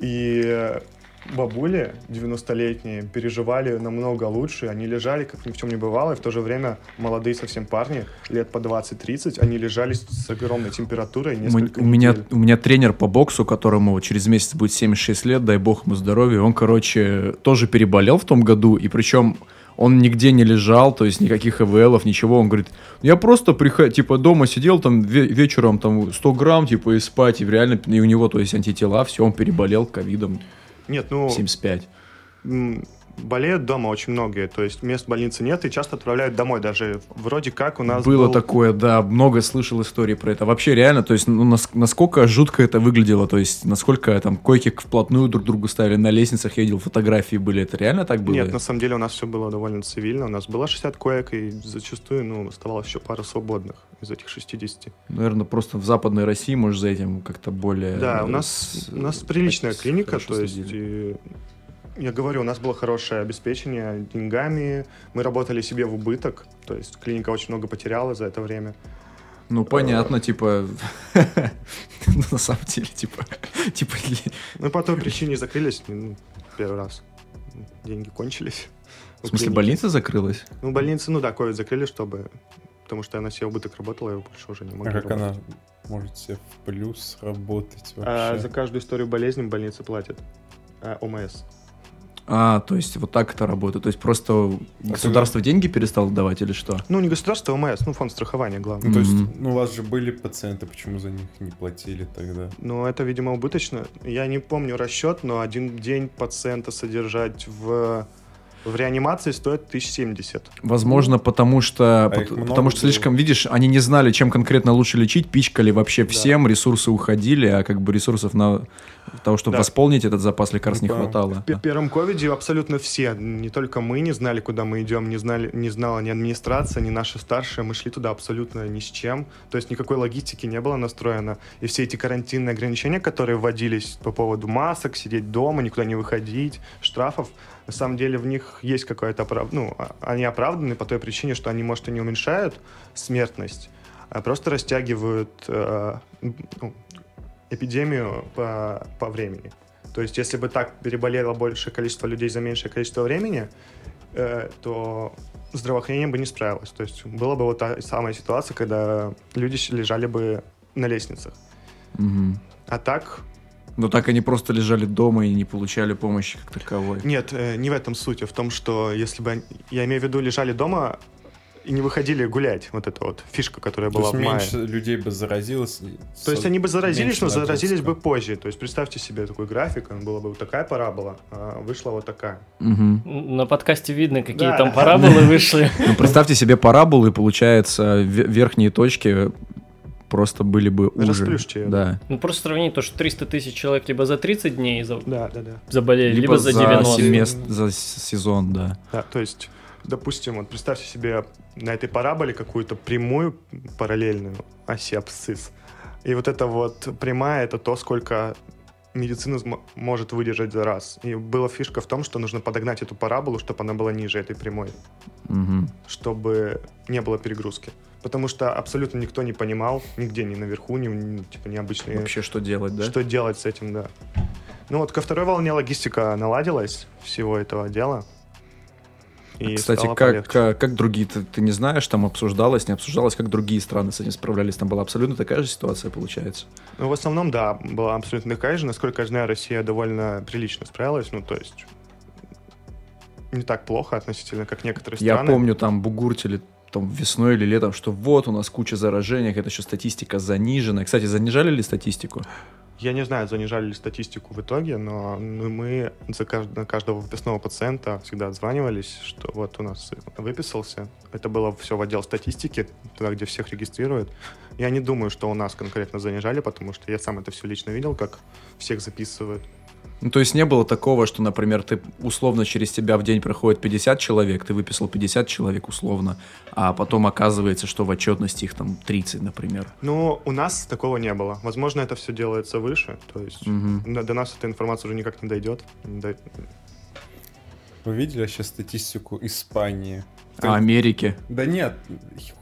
И 0.00 0.72
бабули 1.36 1.94
90-летние 2.08 3.02
переживали 3.06 3.76
намного 3.78 4.24
лучше. 4.24 4.66
Они 4.66 4.86
лежали, 4.86 5.24
как 5.24 5.44
ни 5.46 5.52
в 5.52 5.56
чем 5.56 5.68
не 5.68 5.76
бывало. 5.76 6.12
И 6.12 6.16
в 6.16 6.20
то 6.20 6.30
же 6.30 6.40
время 6.40 6.78
молодые 6.98 7.34
совсем 7.34 7.66
парни, 7.66 8.04
лет 8.28 8.50
по 8.50 8.58
20-30, 8.58 9.38
они 9.40 9.58
лежали 9.58 9.92
с- 9.94 10.30
огромной 10.30 10.70
температурой 10.70 11.36
Мы- 11.36 11.42
несколько 11.42 11.80
у, 11.80 11.84
меня, 11.84 12.14
у 12.30 12.36
меня 12.36 12.56
тренер 12.56 12.92
по 12.92 13.06
боксу, 13.06 13.44
которому 13.44 14.00
через 14.00 14.26
месяц 14.26 14.54
будет 14.54 14.72
76 14.72 15.24
лет, 15.26 15.44
дай 15.44 15.58
бог 15.58 15.86
ему 15.86 15.94
здоровья, 15.94 16.40
он, 16.40 16.52
короче, 16.52 17.34
тоже 17.42 17.66
переболел 17.66 18.18
в 18.18 18.24
том 18.24 18.42
году, 18.42 18.76
и 18.76 18.88
причем 18.88 19.36
он 19.76 19.98
нигде 19.98 20.30
не 20.32 20.44
лежал, 20.44 20.94
то 20.94 21.06
есть 21.06 21.20
никаких 21.22 21.62
ИВЛов, 21.62 22.04
ничего. 22.04 22.38
Он 22.38 22.48
говорит, 22.48 22.68
я 23.00 23.16
просто 23.16 23.54
приход... 23.54 23.94
типа 23.94 24.18
дома 24.18 24.46
сидел 24.46 24.78
там 24.78 25.00
ве- 25.00 25.26
вечером 25.26 25.78
там 25.78 26.12
100 26.12 26.32
грамм, 26.34 26.66
типа, 26.66 26.96
и 26.96 27.00
спать, 27.00 27.40
и 27.40 27.46
реально, 27.46 27.80
и 27.86 28.00
у 28.00 28.04
него, 28.04 28.28
то 28.28 28.38
есть 28.40 28.54
антитела, 28.54 29.04
все, 29.04 29.24
он 29.24 29.32
переболел 29.32 29.86
ковидом 29.86 30.38
Нет, 30.90 31.06
ну, 31.10 31.28
75. 31.28 31.88
Болеют 33.22 33.64
дома 33.64 33.88
очень 33.88 34.12
многие. 34.12 34.48
То 34.48 34.62
есть 34.62 34.82
мест 34.82 35.06
в 35.06 35.08
больнице 35.08 35.42
нет 35.42 35.64
и 35.64 35.70
часто 35.70 35.96
отправляют 35.96 36.34
домой. 36.36 36.60
Даже 36.60 37.00
вроде 37.14 37.50
как 37.50 37.80
у 37.80 37.82
нас 37.82 38.04
Было 38.04 38.26
был- 38.26 38.32
такое, 38.32 38.72
да, 38.72 39.02
много 39.02 39.40
слышал 39.42 39.80
историй 39.82 40.16
про 40.16 40.32
это. 40.32 40.44
Вообще 40.44 40.74
реально, 40.74 41.02
то 41.02 41.12
есть, 41.12 41.28
ну, 41.28 41.44
нас- 41.44 41.68
насколько 41.74 42.26
жутко 42.26 42.62
это 42.62 42.80
выглядело, 42.80 43.26
то 43.26 43.38
есть, 43.38 43.64
насколько 43.64 44.18
там 44.20 44.36
койки 44.36 44.70
вплотную 44.76 45.28
друг 45.28 45.44
к 45.44 45.46
другу 45.46 45.68
ставили, 45.68 45.96
на 45.96 46.10
лестницах 46.10 46.56
я 46.56 46.62
видел, 46.64 46.78
фотографии 46.78 47.36
были, 47.36 47.62
это 47.62 47.76
реально 47.76 48.04
так 48.04 48.22
было? 48.22 48.34
Нет, 48.34 48.52
на 48.52 48.58
самом 48.58 48.80
деле 48.80 48.94
у 48.94 48.98
нас 48.98 49.12
все 49.12 49.26
было 49.26 49.50
довольно 49.50 49.82
цивильно. 49.82 50.26
У 50.26 50.28
нас 50.28 50.48
было 50.48 50.66
60 50.66 50.96
коек, 50.96 51.32
и 51.32 51.50
зачастую, 51.50 52.24
ну, 52.24 52.48
оставалось 52.48 52.86
еще 52.86 52.98
пара 53.00 53.22
свободных 53.22 53.76
из 54.00 54.10
этих 54.10 54.28
60. 54.28 54.92
Наверное, 55.08 55.44
просто 55.44 55.76
в 55.78 55.84
Западной 55.84 56.24
России, 56.24 56.54
может, 56.54 56.80
за 56.80 56.88
этим 56.88 57.20
как-то 57.20 57.50
более... 57.50 57.96
Да, 57.98 58.20
э, 58.20 58.24
у 58.24 58.28
нас, 58.28 58.46
с- 58.46 58.88
у 58.92 58.96
нас 58.96 59.18
приличная 59.18 59.74
клиника, 59.74 60.18
то 60.18 60.40
есть, 60.40 60.56
я 61.96 62.12
говорю, 62.12 62.40
у 62.40 62.44
нас 62.44 62.58
было 62.58 62.74
хорошее 62.74 63.20
обеспечение 63.20 64.06
деньгами, 64.12 64.86
мы 65.14 65.22
работали 65.22 65.60
себе 65.60 65.84
в 65.84 65.94
убыток, 65.94 66.46
то 66.66 66.74
есть 66.74 66.98
клиника 66.98 67.30
очень 67.30 67.48
много 67.48 67.66
потеряла 67.68 68.14
за 68.14 68.26
это 68.26 68.40
время. 68.40 68.74
Ну, 69.50 69.64
понятно, 69.64 70.20
типа... 70.20 70.66
ну, 71.14 72.22
На 72.30 72.38
самом 72.38 72.62
деле, 72.66 72.86
типа... 72.86 73.24
Типа... 73.74 73.96
Ну, 74.60 74.70
по 74.70 74.82
той 74.82 74.96
причине 74.96 75.36
закрылись 75.36 75.82
ну, 75.88 76.16
первый 76.56 76.76
раз. 76.76 77.02
Деньги 77.84 78.10
кончились. 78.10 78.68
В 79.22 79.26
смысле, 79.26 79.46
клиники. 79.46 79.56
больница 79.56 79.88
закрылась? 79.88 80.44
Ну, 80.62 80.70
больницы, 80.70 81.10
ну 81.10 81.20
да, 81.20 81.32
ковид 81.32 81.56
закрыли, 81.56 81.84
чтобы... 81.84 82.30
Потому 82.84 83.02
что 83.02 83.18
я 83.18 83.22
на 83.22 83.30
себе 83.30 83.46
убыток 83.46 83.76
работала, 83.76 84.10
я 84.10 84.16
больше 84.18 84.50
уже 84.50 84.64
не 84.64 84.74
могу 84.74 84.88
А 84.88 84.92
как 84.92 85.10
она 85.10 85.34
может 85.88 86.16
себе 86.16 86.36
в 86.36 86.64
плюс 86.64 87.18
работать 87.20 87.94
А, 87.96 88.30
вообще? 88.30 88.42
за 88.42 88.48
каждую 88.48 88.80
историю 88.80 89.08
болезни 89.08 89.42
больница 89.42 89.82
платит. 89.82 90.18
А, 90.80 90.96
ОМС. 91.00 91.44
А, 92.32 92.60
то 92.60 92.76
есть 92.76 92.96
вот 92.96 93.10
так 93.10 93.34
это 93.34 93.44
работает. 93.46 93.82
То 93.82 93.88
есть 93.88 93.98
просто 93.98 94.52
государство 94.84 95.40
деньги 95.40 95.66
перестало 95.66 96.10
давать 96.10 96.40
или 96.42 96.52
что? 96.52 96.78
Ну, 96.88 97.00
не 97.00 97.08
государство, 97.08 97.54
а 97.54 97.56
ОМС, 97.56 97.80
ну, 97.86 97.92
фонд 97.92 98.12
страхования, 98.12 98.60
главное. 98.60 98.86
Ну, 98.88 98.94
то 98.94 99.00
есть, 99.00 99.12
ну, 99.36 99.50
у 99.50 99.54
вас 99.54 99.74
же 99.74 99.82
были 99.82 100.12
пациенты, 100.12 100.66
почему 100.66 101.00
за 101.00 101.10
них 101.10 101.26
не 101.40 101.50
платили 101.50 102.06
тогда? 102.14 102.48
Ну, 102.58 102.86
это, 102.86 103.02
видимо, 103.02 103.32
убыточно. 103.32 103.84
Я 104.04 104.28
не 104.28 104.38
помню 104.38 104.76
расчет, 104.76 105.24
но 105.24 105.40
один 105.40 105.76
день 105.76 106.08
пациента 106.08 106.70
содержать 106.70 107.48
в, 107.48 108.06
в 108.64 108.76
реанимации 108.76 109.32
стоит 109.32 109.62
1070. 109.66 110.50
Возможно, 110.62 111.18
потому 111.18 111.60
что, 111.60 112.04
А 112.04 112.08
много 112.10 112.46
потому 112.46 112.70
что 112.70 112.82
было? 112.82 112.92
слишком, 112.92 113.16
видишь, 113.16 113.48
они 113.50 113.66
не 113.66 113.80
знали, 113.80 114.12
чем 114.12 114.30
конкретно 114.30 114.72
лучше 114.72 114.98
лечить, 114.98 115.28
пичкали 115.28 115.72
вообще 115.72 116.04
Да. 116.04 116.10
всем, 116.10 116.46
ресурсы 116.46 116.92
уходили, 116.92 117.46
а 117.48 117.64
как 117.64 117.80
бы 117.80 117.92
ресурсов 117.92 118.34
на 118.34 118.62
того, 119.24 119.36
чтобы 119.36 119.52
Да. 119.54 119.58
восполнить 119.58 120.04
этот 120.04 120.20
запас 120.20 120.52
лекарств, 120.52 120.82
не 120.82 120.88
хватало. 120.88 121.34
В 121.34 121.44
пе- 121.44 121.58
первом 121.60 121.88
ковиде 121.88 122.30
абсолютно 122.32 122.78
все, 122.78 123.14
не 123.14 123.48
только 123.50 123.80
мы 123.80 124.00
не 124.00 124.12
знали, 124.12 124.40
куда 124.40 124.64
мы 124.64 124.82
идем, 124.82 125.08
не, 125.08 125.16
знали, 125.16 125.50
не 125.52 125.70
знала 125.70 126.00
ни 126.00 126.10
администрация, 126.10 126.82
ни 126.82 126.90
наши 126.90 127.18
старшие, 127.18 127.64
мы 127.64 127.74
шли 127.74 127.90
туда 127.90 128.10
абсолютно 128.10 128.66
ни 128.68 128.80
с 128.80 128.84
чем, 128.84 129.26
то 129.50 129.56
есть 129.56 129.70
никакой 129.70 129.96
логистики 129.96 130.46
не 130.46 130.60
было 130.60 130.76
настроено, 130.76 131.38
и 131.60 131.66
все 131.66 131.82
эти 131.84 131.96
карантинные 131.96 132.52
ограничения, 132.52 133.00
которые 133.00 133.36
вводились 133.36 133.98
по 134.02 134.12
поводу 134.12 134.48
масок, 134.48 134.96
сидеть 134.96 135.30
дома, 135.30 135.62
никуда 135.62 135.84
не 135.84 135.94
выходить, 135.94 136.60
штрафов, 136.80 137.28
на 137.66 137.72
самом 137.72 137.96
деле 137.96 138.18
в 138.18 138.26
них 138.26 138.58
есть 138.62 138.84
какое-то 138.84 139.22
оправ... 139.22 139.52
ну, 139.52 139.74
а- 139.78 139.94
они 140.00 140.24
оправданы 140.24 140.74
по 140.74 140.84
той 140.84 140.98
причине, 140.98 141.34
что 141.34 141.50
они, 141.50 141.62
может, 141.62 141.88
и 141.88 141.92
не 141.92 142.00
уменьшают 142.00 142.60
смертность, 142.94 143.70
а 144.08 144.20
просто 144.22 144.50
растягивают 144.50 145.30
э, 145.48 145.94
ну, 146.20 146.72
эпидемию 147.50 148.24
по, 148.34 148.86
по 148.98 149.08
времени. 149.08 149.50
То 149.94 150.02
есть, 150.02 150.18
если 150.18 150.36
бы 150.36 150.48
так 150.48 150.72
переболело 150.82 151.34
большее 151.34 151.72
количество 151.72 152.06
людей 152.06 152.28
за 152.28 152.40
меньшее 152.40 152.70
количество 152.70 153.02
времени, 153.02 153.48
э, 154.14 154.48
то 154.62 155.12
здравоохранение 155.52 156.08
бы 156.08 156.18
не 156.18 156.26
справилось. 156.26 156.70
То 156.70 156.82
есть, 156.84 157.04
была 157.04 157.34
бы 157.34 157.44
вот 157.44 157.58
та 157.58 157.80
самая 157.80 158.14
ситуация, 158.14 158.54
когда 158.54 159.12
люди 159.34 159.58
лежали 159.74 160.06
бы 160.06 160.42
на 160.76 160.86
лестницах. 160.86 161.34
Мгм. 161.98 162.38
А 162.68 162.78
так, 162.78 163.20
Но 163.76 163.88
так 163.88 164.08
они 164.08 164.20
просто 164.20 164.52
лежали 164.52 164.84
дома 164.84 165.26
и 165.26 165.34
не 165.34 165.44
получали 165.44 165.92
помощи 165.94 166.38
как 166.38 166.52
таковой. 166.62 167.00
нет, 167.02 167.32
э, 167.32 167.56
не 167.56 167.70
в 167.70 167.72
этом 167.72 167.94
суть, 167.96 168.22
а 168.22 168.26
в 168.26 168.32
том, 168.32 168.50
что 168.50 168.92
если 168.92 169.22
бы, 169.24 169.30
они- 169.32 169.42
я 169.70 169.84
имею 169.86 170.00
в 170.00 170.04
виду, 170.04 170.20
лежали 170.20 170.52
дома 170.52 170.98
и 171.64 171.72
не 171.72 171.80
выходили 171.80 172.24
гулять, 172.24 172.68
вот 172.72 172.86
эта 172.86 173.04
вот 173.04 173.22
фишка, 173.32 173.60
которая 173.60 173.90
То 173.90 173.98
была 173.98 174.08
есть 174.08 174.18
в 174.18 174.24
мае. 174.24 174.38
меньше 174.38 174.72
людей 174.72 174.96
бы 174.96 175.10
заразилось. 175.10 175.80
То 176.24 176.30
есть 176.30 176.46
они 176.46 176.58
бы 176.58 176.68
заразились, 176.68 177.20
но 177.20 177.28
заразились 177.28 177.80
бы 177.80 177.94
позже. 177.94 178.36
То 178.36 178.46
есть 178.46 178.58
представьте 178.58 178.98
себе 178.98 179.26
такой 179.26 179.46
график, 179.46 179.90
он 179.90 180.04
была 180.04 180.20
бы 180.20 180.30
вот 180.30 180.38
такая 180.38 180.64
парабола, 180.64 181.18
а 181.30 181.60
вышла 181.60 181.90
вот 181.90 182.04
такая. 182.06 182.40
Мгм. 182.60 183.36
На 183.36 183.46
подкасте 183.46 183.92
видно, 183.92 184.22
какие 184.22 184.48
Да. 184.48 184.56
там 184.56 184.72
параболы 184.72 185.20
вышли. 185.22 185.70
Ну, 185.86 185.94
представьте 185.94 186.34
себе 186.34 186.56
параболы, 186.56 187.12
получается, 187.12 188.00
ве- 188.02 188.26
верхние 188.26 188.70
точки 188.70 189.30
просто 190.08 190.42
были 190.44 190.68
бы 190.70 190.88
уже. 190.88 191.38
Да. 191.68 192.00
Ну, 192.08 192.18
просто 192.18 192.42
сравнить 192.42 192.74
то, 192.74 192.82
что 192.82 192.98
300 192.98 193.26
тысяч 193.26 193.54
человек 193.54 193.86
либо 193.88 194.06
за 194.06 194.16
30 194.18 194.56
дней 194.56 194.82
за- 194.82 195.00
Да, 195.06 195.30
да, 195.32 195.42
да. 195.42 195.52
заболели, 195.68 196.14
либо, 196.20 196.36
за 196.38 196.52
90. 196.52 196.96
семестр, 197.00 197.38
за 197.48 197.70
сезон, 197.70 198.52
да. 198.52 198.76
Да, 198.92 199.02
то 199.02 199.20
есть, 199.20 199.48
допустим, 199.90 200.36
вот 200.36 200.48
представьте 200.48 200.86
себе 200.86 201.24
на 201.56 201.74
этой 201.74 201.88
параболе 201.88 202.32
какую-то 202.32 202.76
прямую 202.76 203.38
параллельную 203.78 204.36
оси 204.66 204.94
абсцисс. 204.94 205.50
И 206.04 206.14
вот 206.14 206.28
эта 206.28 206.46
вот 206.46 206.88
прямая, 206.98 207.44
это 207.44 207.58
то, 207.58 207.76
сколько 207.76 208.34
медицина 208.94 209.38
может 209.74 210.12
выдержать 210.12 210.52
за 210.52 210.64
раз. 210.64 210.98
И 211.02 211.14
была 211.14 211.48
фишка 211.48 211.80
в 211.80 211.86
том, 211.86 212.02
что 212.04 212.18
нужно 212.18 212.40
подогнать 212.40 212.82
эту 212.82 212.94
параболу, 212.94 213.38
чтобы 213.38 213.60
она 213.62 213.74
была 213.74 213.92
ниже 213.92 214.18
этой 214.18 214.34
прямой, 214.34 214.70
Мгм. 215.28 215.68
чтобы 215.86 216.62
не 216.88 217.00
было 217.02 217.18
перегрузки. 217.18 217.70
Потому 218.02 218.28
что 218.28 218.52
абсолютно 218.54 218.98
никто 218.98 219.22
не 219.22 219.32
понимал, 219.34 219.82
нигде, 219.98 220.24
ни 220.24 220.34
наверху, 220.34 220.78
ни, 220.78 220.88
ни, 220.88 221.22
типа, 221.24 221.48
необычные 221.48 221.98
Вообще, 221.98 222.22
что 222.22 222.40
делать, 222.40 222.74
да? 222.74 222.84
что 222.84 223.04
делать 223.04 223.38
с 223.38 223.44
этим, 223.44 223.72
да. 223.74 223.88
Ну 224.70 224.78
вот 224.78 224.92
ко 224.92 225.00
второй 225.00 225.26
волне 225.26 225.52
логистика 225.52 226.16
наладилась 226.16 226.86
всего 227.02 227.36
этого 227.36 227.68
дела. 227.68 228.04
И 229.40 229.56
Кстати, 229.56 229.86
как, 229.86 229.98
полегче. 229.98 230.30
как, 230.30 230.58
как 230.58 230.74
другие, 230.74 231.06
ты, 231.06 231.22
ты 231.22 231.40
не 231.40 231.50
знаешь, 231.50 231.86
там 231.88 232.04
обсуждалось, 232.04 232.68
не 232.68 232.74
обсуждалось, 232.74 233.16
как 233.16 233.30
другие 233.30 233.60
страны 233.62 233.90
с 233.90 233.98
этим 233.98 234.10
справлялись? 234.10 234.56
Там 234.56 234.68
была 234.68 234.82
абсолютно 234.82 235.16
такая 235.16 235.42
же 235.42 235.48
ситуация, 235.48 235.90
получается. 235.90 236.44
Ну, 236.76 236.88
в 236.88 236.92
основном, 236.92 237.30
да, 237.30 237.54
была 237.54 237.94
абсолютно 237.94 238.36
такая 238.36 238.58
же. 238.58 238.66
Насколько 238.66 239.00
я 239.00 239.08
знаю, 239.08 239.26
Россия 239.26 239.62
довольно 239.62 240.22
прилично 240.30 240.66
справилась. 240.66 241.10
Ну, 241.10 241.22
то 241.22 241.36
есть, 241.36 241.64
не 243.32 243.40
так 243.42 243.64
плохо 243.64 243.96
относительно, 243.96 244.44
как 244.44 244.62
некоторые 244.62 244.98
Я 245.00 245.14
страны. 245.14 245.32
помню, 245.32 245.54
там 245.54 245.80
бугуртили 245.80 246.42
там 246.70 246.88
весной 246.88 247.34
или 247.34 247.46
летом, 247.46 247.72
что 247.72 247.92
вот 247.92 248.28
у 248.28 248.32
нас 248.32 248.50
куча 248.50 248.76
заражений, 248.76 249.30
какая-то 249.30 249.48
еще 249.48 249.62
статистика 249.62 250.18
занижена. 250.18 250.84
Кстати, 250.84 251.06
занижали 251.06 251.50
ли 251.50 251.62
статистику? 251.62 252.22
Я 252.80 252.94
не 252.94 253.04
знаю, 253.04 253.28
занижали 253.28 253.66
ли 253.66 253.74
статистику 253.74 254.32
в 254.32 254.40
итоге, 254.40 254.78
но 254.78 255.18
мы 255.18 255.92
за 256.08 256.24
кажд- 256.24 256.56
на 256.56 256.64
каждого 256.64 257.00
выписного 257.00 257.38
пациента 257.38 258.00
всегда 258.04 258.28
отзванивались, 258.28 259.00
что 259.02 259.30
вот 259.34 259.60
у 259.60 259.62
нас 259.62 259.90
выписался. 260.16 260.88
Это 261.12 261.28
было 261.28 261.54
все 261.56 261.76
в 261.76 261.82
отдел 261.82 262.02
статистики, 262.02 262.66
туда, 262.96 263.10
где 263.10 263.26
всех 263.26 263.50
регистрируют. 263.50 264.10
Я 264.56 264.70
не 264.70 264.80
думаю, 264.80 265.10
что 265.10 265.30
у 265.30 265.34
нас 265.34 265.54
конкретно 265.54 265.98
занижали, 265.98 266.40
потому 266.40 266.72
что 266.72 266.90
я 266.90 266.98
сам 266.98 267.18
это 267.18 267.30
все 267.30 267.46
лично 267.46 267.70
видел, 267.70 267.94
как 267.94 268.18
всех 268.56 268.80
записывают. 268.80 269.42
Ну, 270.02 270.10
то 270.10 270.18
есть 270.20 270.34
не 270.34 270.44
было 270.46 270.64
такого, 270.64 271.06
что, 271.06 271.22
например, 271.22 271.62
ты 271.62 271.80
условно 271.98 272.44
через 272.46 272.72
тебя 272.72 272.96
в 272.96 273.02
день 273.02 273.20
проходит 273.20 273.60
50 273.60 273.98
человек, 273.98 274.44
ты 274.46 274.54
выписал 274.54 274.88
50 274.88 275.26
человек 275.28 275.68
условно, 275.68 276.16
а 276.52 276.72
потом 276.72 277.06
оказывается, 277.06 277.66
что 277.66 277.84
в 277.84 277.90
отчетности 277.90 278.44
их 278.46 278.54
там 278.54 278.76
30, 278.76 279.20
например. 279.20 279.66
Ну, 279.82 280.22
у 280.24 280.32
нас 280.32 280.64
такого 280.66 280.96
не 280.96 281.12
было. 281.12 281.38
Возможно, 281.42 281.82
это 281.82 281.96
все 281.96 282.12
делается 282.14 282.60
выше, 282.60 282.98
то 283.12 283.22
есть 283.22 283.46
Мгм. 283.46 283.92
до, 283.94 284.02
до 284.02 284.14
нас 284.14 284.34
эта 284.38 284.46
информация 284.46 284.88
уже 284.88 284.96
никак 284.96 285.22
не 285.22 285.28
дойдет. 285.28 285.62
Дой- 285.84 286.16
Вы 287.84 287.94
видели 287.96 288.26
сейчас 288.26 288.46
статистику 288.48 289.18
Испании? 289.20 290.02
А 290.38 290.54
Америки? 290.54 291.16
Да 291.28 291.44
нет, 291.44 291.76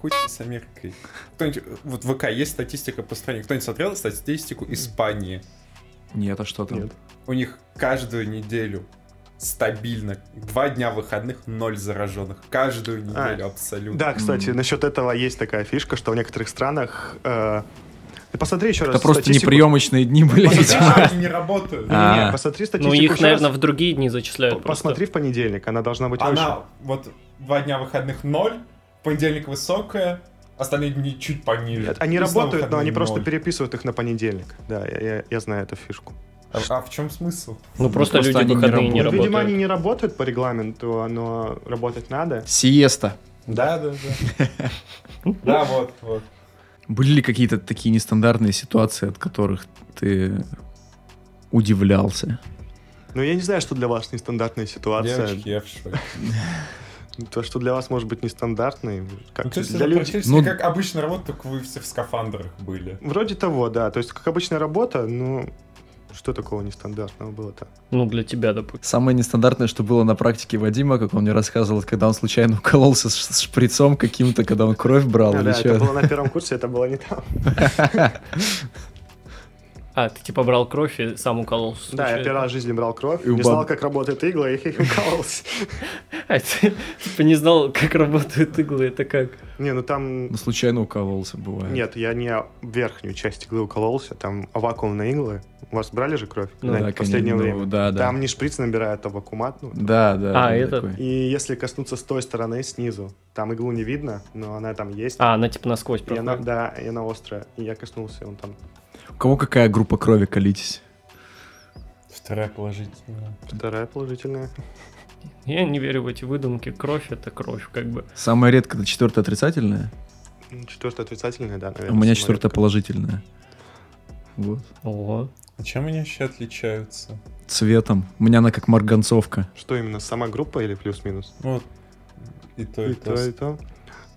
хоть 0.01 0.13
с 0.29 0.41
Америкой. 0.41 0.95
Кто-нибудь, 1.35 1.63
вот 1.83 2.05
в 2.05 2.15
ВК 2.15 2.25
есть 2.31 2.53
статистика 2.53 3.03
по 3.03 3.17
стране. 3.17 3.43
Кто-нибудь 3.43 3.65
смотрел 3.65 3.97
статистику 3.97 4.65
Испании? 4.69 5.43
Нет, 6.15 6.39
а 6.39 6.45
что 6.45 6.65
там? 6.65 6.83
Нет. 6.83 6.93
У 7.29 7.35
них 7.35 7.59
каждую 7.77 8.29
неделю 8.29 8.87
стабильно. 9.37 10.17
Два 10.35 10.71
дня 10.71 10.91
выходных, 10.91 11.47
ноль 11.47 11.77
зараженных. 11.77 12.39
Каждую 12.51 13.05
неделю 13.05 13.47
абсолютно. 13.47 13.99
Да, 13.99 14.15
кстати, 14.15 14.49
М. 14.49 14.57
насчет 14.57 14.83
этого 14.83 15.13
есть 15.13 15.39
такая 15.39 15.65
фишка, 15.65 15.97
что 15.97 16.11
в 16.11 16.17
некоторых 16.17 16.49
странах... 16.49 17.17
э, 17.25 17.63
ты 18.33 18.39
посмотри 18.39 18.71
еще 18.71 18.85
раз 18.85 18.95
Это 18.97 19.03
просто 19.03 19.23
статистику. 19.23 19.51
неприемочные 19.51 20.05
дни 20.07 20.25
были. 20.25 20.49
Да, 20.71 20.95
они 21.11 21.21
не 21.21 21.27
работают. 21.29 21.87
А. 21.91 22.15
Не-не-не, 22.17 22.33
посмотри 22.33 22.63
Ну, 22.63 22.67
статистику 22.67 22.95
их, 22.95 23.13
еще 23.13 23.23
наверное, 23.23 23.51
в 23.51 23.59
другие 23.59 23.93
дни 23.93 24.09
зачисляют 24.09 24.63
просто. 24.63 24.85
Посмотри 24.85 25.05
в 25.07 25.13
понедельник, 25.13 25.69
она 25.69 25.83
должна 25.83 26.09
быть 26.09 26.21
выше. 26.23 26.33
Она 26.33 26.61
вот 26.81 27.13
два 27.39 27.61
дня 27.61 27.79
выходных 27.79 28.25
ноль, 28.25 28.55
в 29.01 29.05
понедельник 29.05 29.49
высокая, 29.49 30.21
остальные 30.57 30.91
дни 30.93 31.19
чуть 31.21 31.45
пониже. 31.45 31.83
Нет, 31.89 31.97
Они 32.01 32.19
работают, 32.19 32.71
но 32.71 32.79
они 32.79 32.91
просто 32.91 33.21
переписывают 33.21 33.75
их 33.75 33.85
на 33.85 33.93
понедельник. 33.93 34.47
Да, 34.67 34.87
я, 34.87 34.99
я- 35.17 35.25
я 35.31 35.41
знаю 35.41 35.63
эту 35.65 35.77
фишку. 35.77 36.15
А, 36.53 36.61
а 36.69 36.81
в 36.81 36.91
чем 36.91 37.11
смысл? 37.11 37.57
Ну, 37.79 37.91
просто 37.91 38.19
просто 38.19 38.29
люди 38.29 38.39
они 38.39 38.49
не 38.51 38.55
выходные 38.55 38.89
не 38.89 39.03
работают. 39.03 39.05
работают. 39.05 39.25
Видимо, 39.25 39.41
они 39.41 39.55
не 39.55 39.67
работают 39.67 40.17
по 40.17 40.23
регламенту, 40.23 41.07
но 41.09 41.59
работать 41.67 42.11
надо. 42.11 42.43
Сиеста. 42.47 43.17
Да, 43.47 43.79
да, 43.79 43.93
да. 44.39 44.71
Да, 45.43 45.65
вот, 45.65 45.93
вот. 46.03 46.23
Были 46.89 47.13
ли 47.13 47.23
какие-то 47.23 47.59
такие 47.59 47.95
нестандартные 47.95 48.53
ситуации, 48.53 49.09
от 49.11 49.19
которых 49.19 49.67
ты 49.95 50.45
удивлялся? 51.51 52.39
Но 53.15 53.23
я 53.23 53.35
не 53.35 53.41
знаю, 53.41 53.61
что 53.61 53.75
для 53.75 53.89
вас 53.89 54.13
нестандартная 54.13 54.67
ситуация. 54.67 55.27
Девочки, 55.29 55.49
я 55.49 55.61
в 55.61 55.67
шоке. 55.67 55.99
То, 57.33 57.43
что 57.43 57.59
для 57.59 57.73
вас 57.75 57.91
может 57.91 58.07
быть 58.07 58.23
нестандартной, 58.23 59.03
как 59.35 59.47
Ну, 59.47 59.51
то 59.51 59.59
есть 59.59 59.71
для 59.71 59.81
это 59.81 59.87
людей- 59.89 59.99
практически 60.05 60.31
Ну- 60.31 60.45
как 60.45 60.61
обычная 60.61 61.03
работа, 61.03 61.27
только 61.27 61.49
вы 61.49 61.61
все 61.61 61.81
в 61.81 61.87
скафандрах 61.87 62.47
были. 62.61 62.97
Вроде 63.01 63.35
того, 63.35 63.69
да. 63.71 63.91
То 63.91 63.99
есть, 63.99 64.13
как 64.13 64.29
обычная 64.29 64.61
работа, 64.61 65.03
ну, 65.07 65.51
что 66.15 66.33
такого 66.33 66.63
нестандартного 66.63 67.31
было-то? 67.31 67.67
Ну, 67.91 68.07
для 68.07 68.25
тебя, 68.25 68.53
допустим. 68.53 68.85
Самое 68.85 69.17
нестандартное, 69.17 69.67
что 69.67 69.83
было 69.83 70.05
на 70.05 70.15
практике 70.15 70.59
Вадима, 70.59 70.99
как 70.99 71.15
он 71.15 71.23
мне 71.23 71.33
рассказывал, 71.33 71.83
когда 71.83 72.09
он 72.09 72.15
случайно 72.15 72.57
укололся 72.57 73.11
с 73.11 73.41
шприцом 73.41 73.97
каким-то, 73.97 74.45
когда 74.45 74.67
он 74.67 74.75
кровь 74.75 75.05
брал 75.05 75.35
или 75.35 75.43
да, 75.43 75.55
чё. 75.55 75.75
это 75.75 75.85
было 75.85 75.93
на 75.93 76.09
первом 76.09 76.31
курсе, 76.31 76.55
это 76.55 76.69
было 76.69 76.89
не 76.89 76.97
там. 76.97 77.23
А, 80.05 80.09
ты 80.11 80.23
типа 80.23 80.45
брал 80.45 80.69
кровь 80.69 81.01
и 81.01 81.17
сам 81.17 81.41
укололся. 81.41 81.97
Да, 81.97 82.05
я 82.05 82.09
случайно? 82.09 82.25
первый 82.25 82.43
раз 82.43 82.51
в 82.51 82.53
жизни 82.53 82.73
брал 82.73 82.93
кровь, 82.95 83.21
И 83.25 83.29
не 83.31 83.37
баб- 83.37 83.45
знал, 83.45 83.67
как 83.67 83.83
работает 83.83 84.23
игла, 84.23 84.49
и 84.53 84.57
укололся. 84.71 85.43
А, 86.29 86.39
ты 86.39 86.73
типа 87.03 87.23
не 87.23 87.35
знал, 87.35 87.73
как 87.73 87.95
работают 87.95 88.57
иглы, 88.59 88.87
это 88.87 89.05
как? 89.05 89.31
Не, 89.59 89.73
ну 89.73 89.83
там... 89.83 90.29
Ну, 90.29 90.37
случайно 90.37 90.83
укололся, 90.83 91.37
бывает. 91.37 91.73
Нет, 91.73 91.97
я 91.97 92.15
не 92.15 92.31
в 92.31 92.47
верхнюю 92.63 93.15
часть 93.15 93.47
иглы 93.47 93.63
укололся, 93.63 94.15
там 94.15 94.49
вакуумные 94.55 95.13
иглы. 95.13 95.43
У 95.71 95.77
вас 95.77 95.91
брали 95.91 96.15
же 96.17 96.27
кровь 96.27 96.49
Ну 96.63 96.73
на 96.73 96.79
да, 96.81 96.93
последнее 96.93 97.33
конечно, 97.35 97.37
время? 97.43 97.59
ну, 97.59 97.67
да, 97.67 97.91
да. 97.91 97.99
Там 97.99 98.21
не 98.21 98.27
шприц 98.29 98.57
набирают, 98.59 99.05
а 99.05 99.09
вакуумат. 99.09 99.61
ну, 99.63 99.71
Да, 99.75 100.15
да. 100.17 100.47
А, 100.49 100.55
это- 100.55 100.81
такой. 100.81 100.95
И 100.97 101.29
если 101.29 101.57
коснуться 101.57 101.97
с 101.97 102.03
той 102.03 102.23
стороны, 102.23 102.63
снизу, 102.63 103.11
там 103.35 103.53
иглу 103.53 103.73
не 103.73 103.83
видно, 103.83 104.23
но 104.33 104.55
она 104.55 104.73
там 104.75 104.91
есть. 104.91 105.17
А, 105.19 105.35
она 105.35 105.49
типа 105.49 105.69
насквозь 105.69 106.03
и 106.07 106.13
она, 106.13 106.37
проходит. 106.37 106.45
да, 106.47 106.69
и 106.81 106.87
она 106.89 107.03
острая. 107.05 107.47
И 107.57 107.65
я 107.65 107.75
коснулся, 107.75 108.25
и 108.25 108.27
он 108.27 108.37
там 108.37 108.55
кого 109.19 109.37
какая 109.37 109.69
группа 109.69 109.97
крови 109.97 110.27
колитесь? 110.27 110.83
Вторая 112.11 112.49
положительная. 112.49 113.33
вторая 113.51 113.87
положительная. 113.87 114.51
Я 115.47 115.65
не 115.65 115.79
верю 115.79 116.03
в 116.03 116.07
эти 116.07 116.25
выдумки. 116.25 116.71
Кровь 116.71 117.11
это 117.11 117.31
кровь, 117.31 117.69
как 117.73 117.87
бы. 117.91 118.05
Самая 118.15 118.53
редкая, 118.53 118.81
это 118.83 118.89
четвертая 118.89 119.23
отрицательная, 119.23 119.91
Четвертая 120.67 121.05
отрицательная, 121.05 121.59
да, 121.59 121.71
наверное. 121.71 121.93
у 121.93 122.03
меня 122.03 122.15
четвертая 122.15 122.51
положительная. 122.51 123.23
Вот. 124.37 124.61
Ого. 124.83 125.31
А 125.59 125.63
чем 125.63 125.87
они 125.87 125.99
вообще 125.99 126.25
отличаются? 126.25 127.19
Цветом. 127.47 128.07
У 128.19 128.25
меня 128.25 128.39
она 128.39 128.51
как 128.51 128.69
марганцовка. 128.69 129.49
Что 129.57 129.77
именно, 129.77 129.99
сама 130.01 130.29
группа 130.29 130.63
или 130.63 130.75
плюс-минус? 130.75 131.35
Ну, 131.43 131.55
вот 131.55 131.65
и 132.57 132.65
то, 132.65 132.87
и, 132.87 132.93
И 132.93 132.95
то. 132.95 133.15
то, 133.17 133.27
и 133.27 133.33
то. 133.33 133.59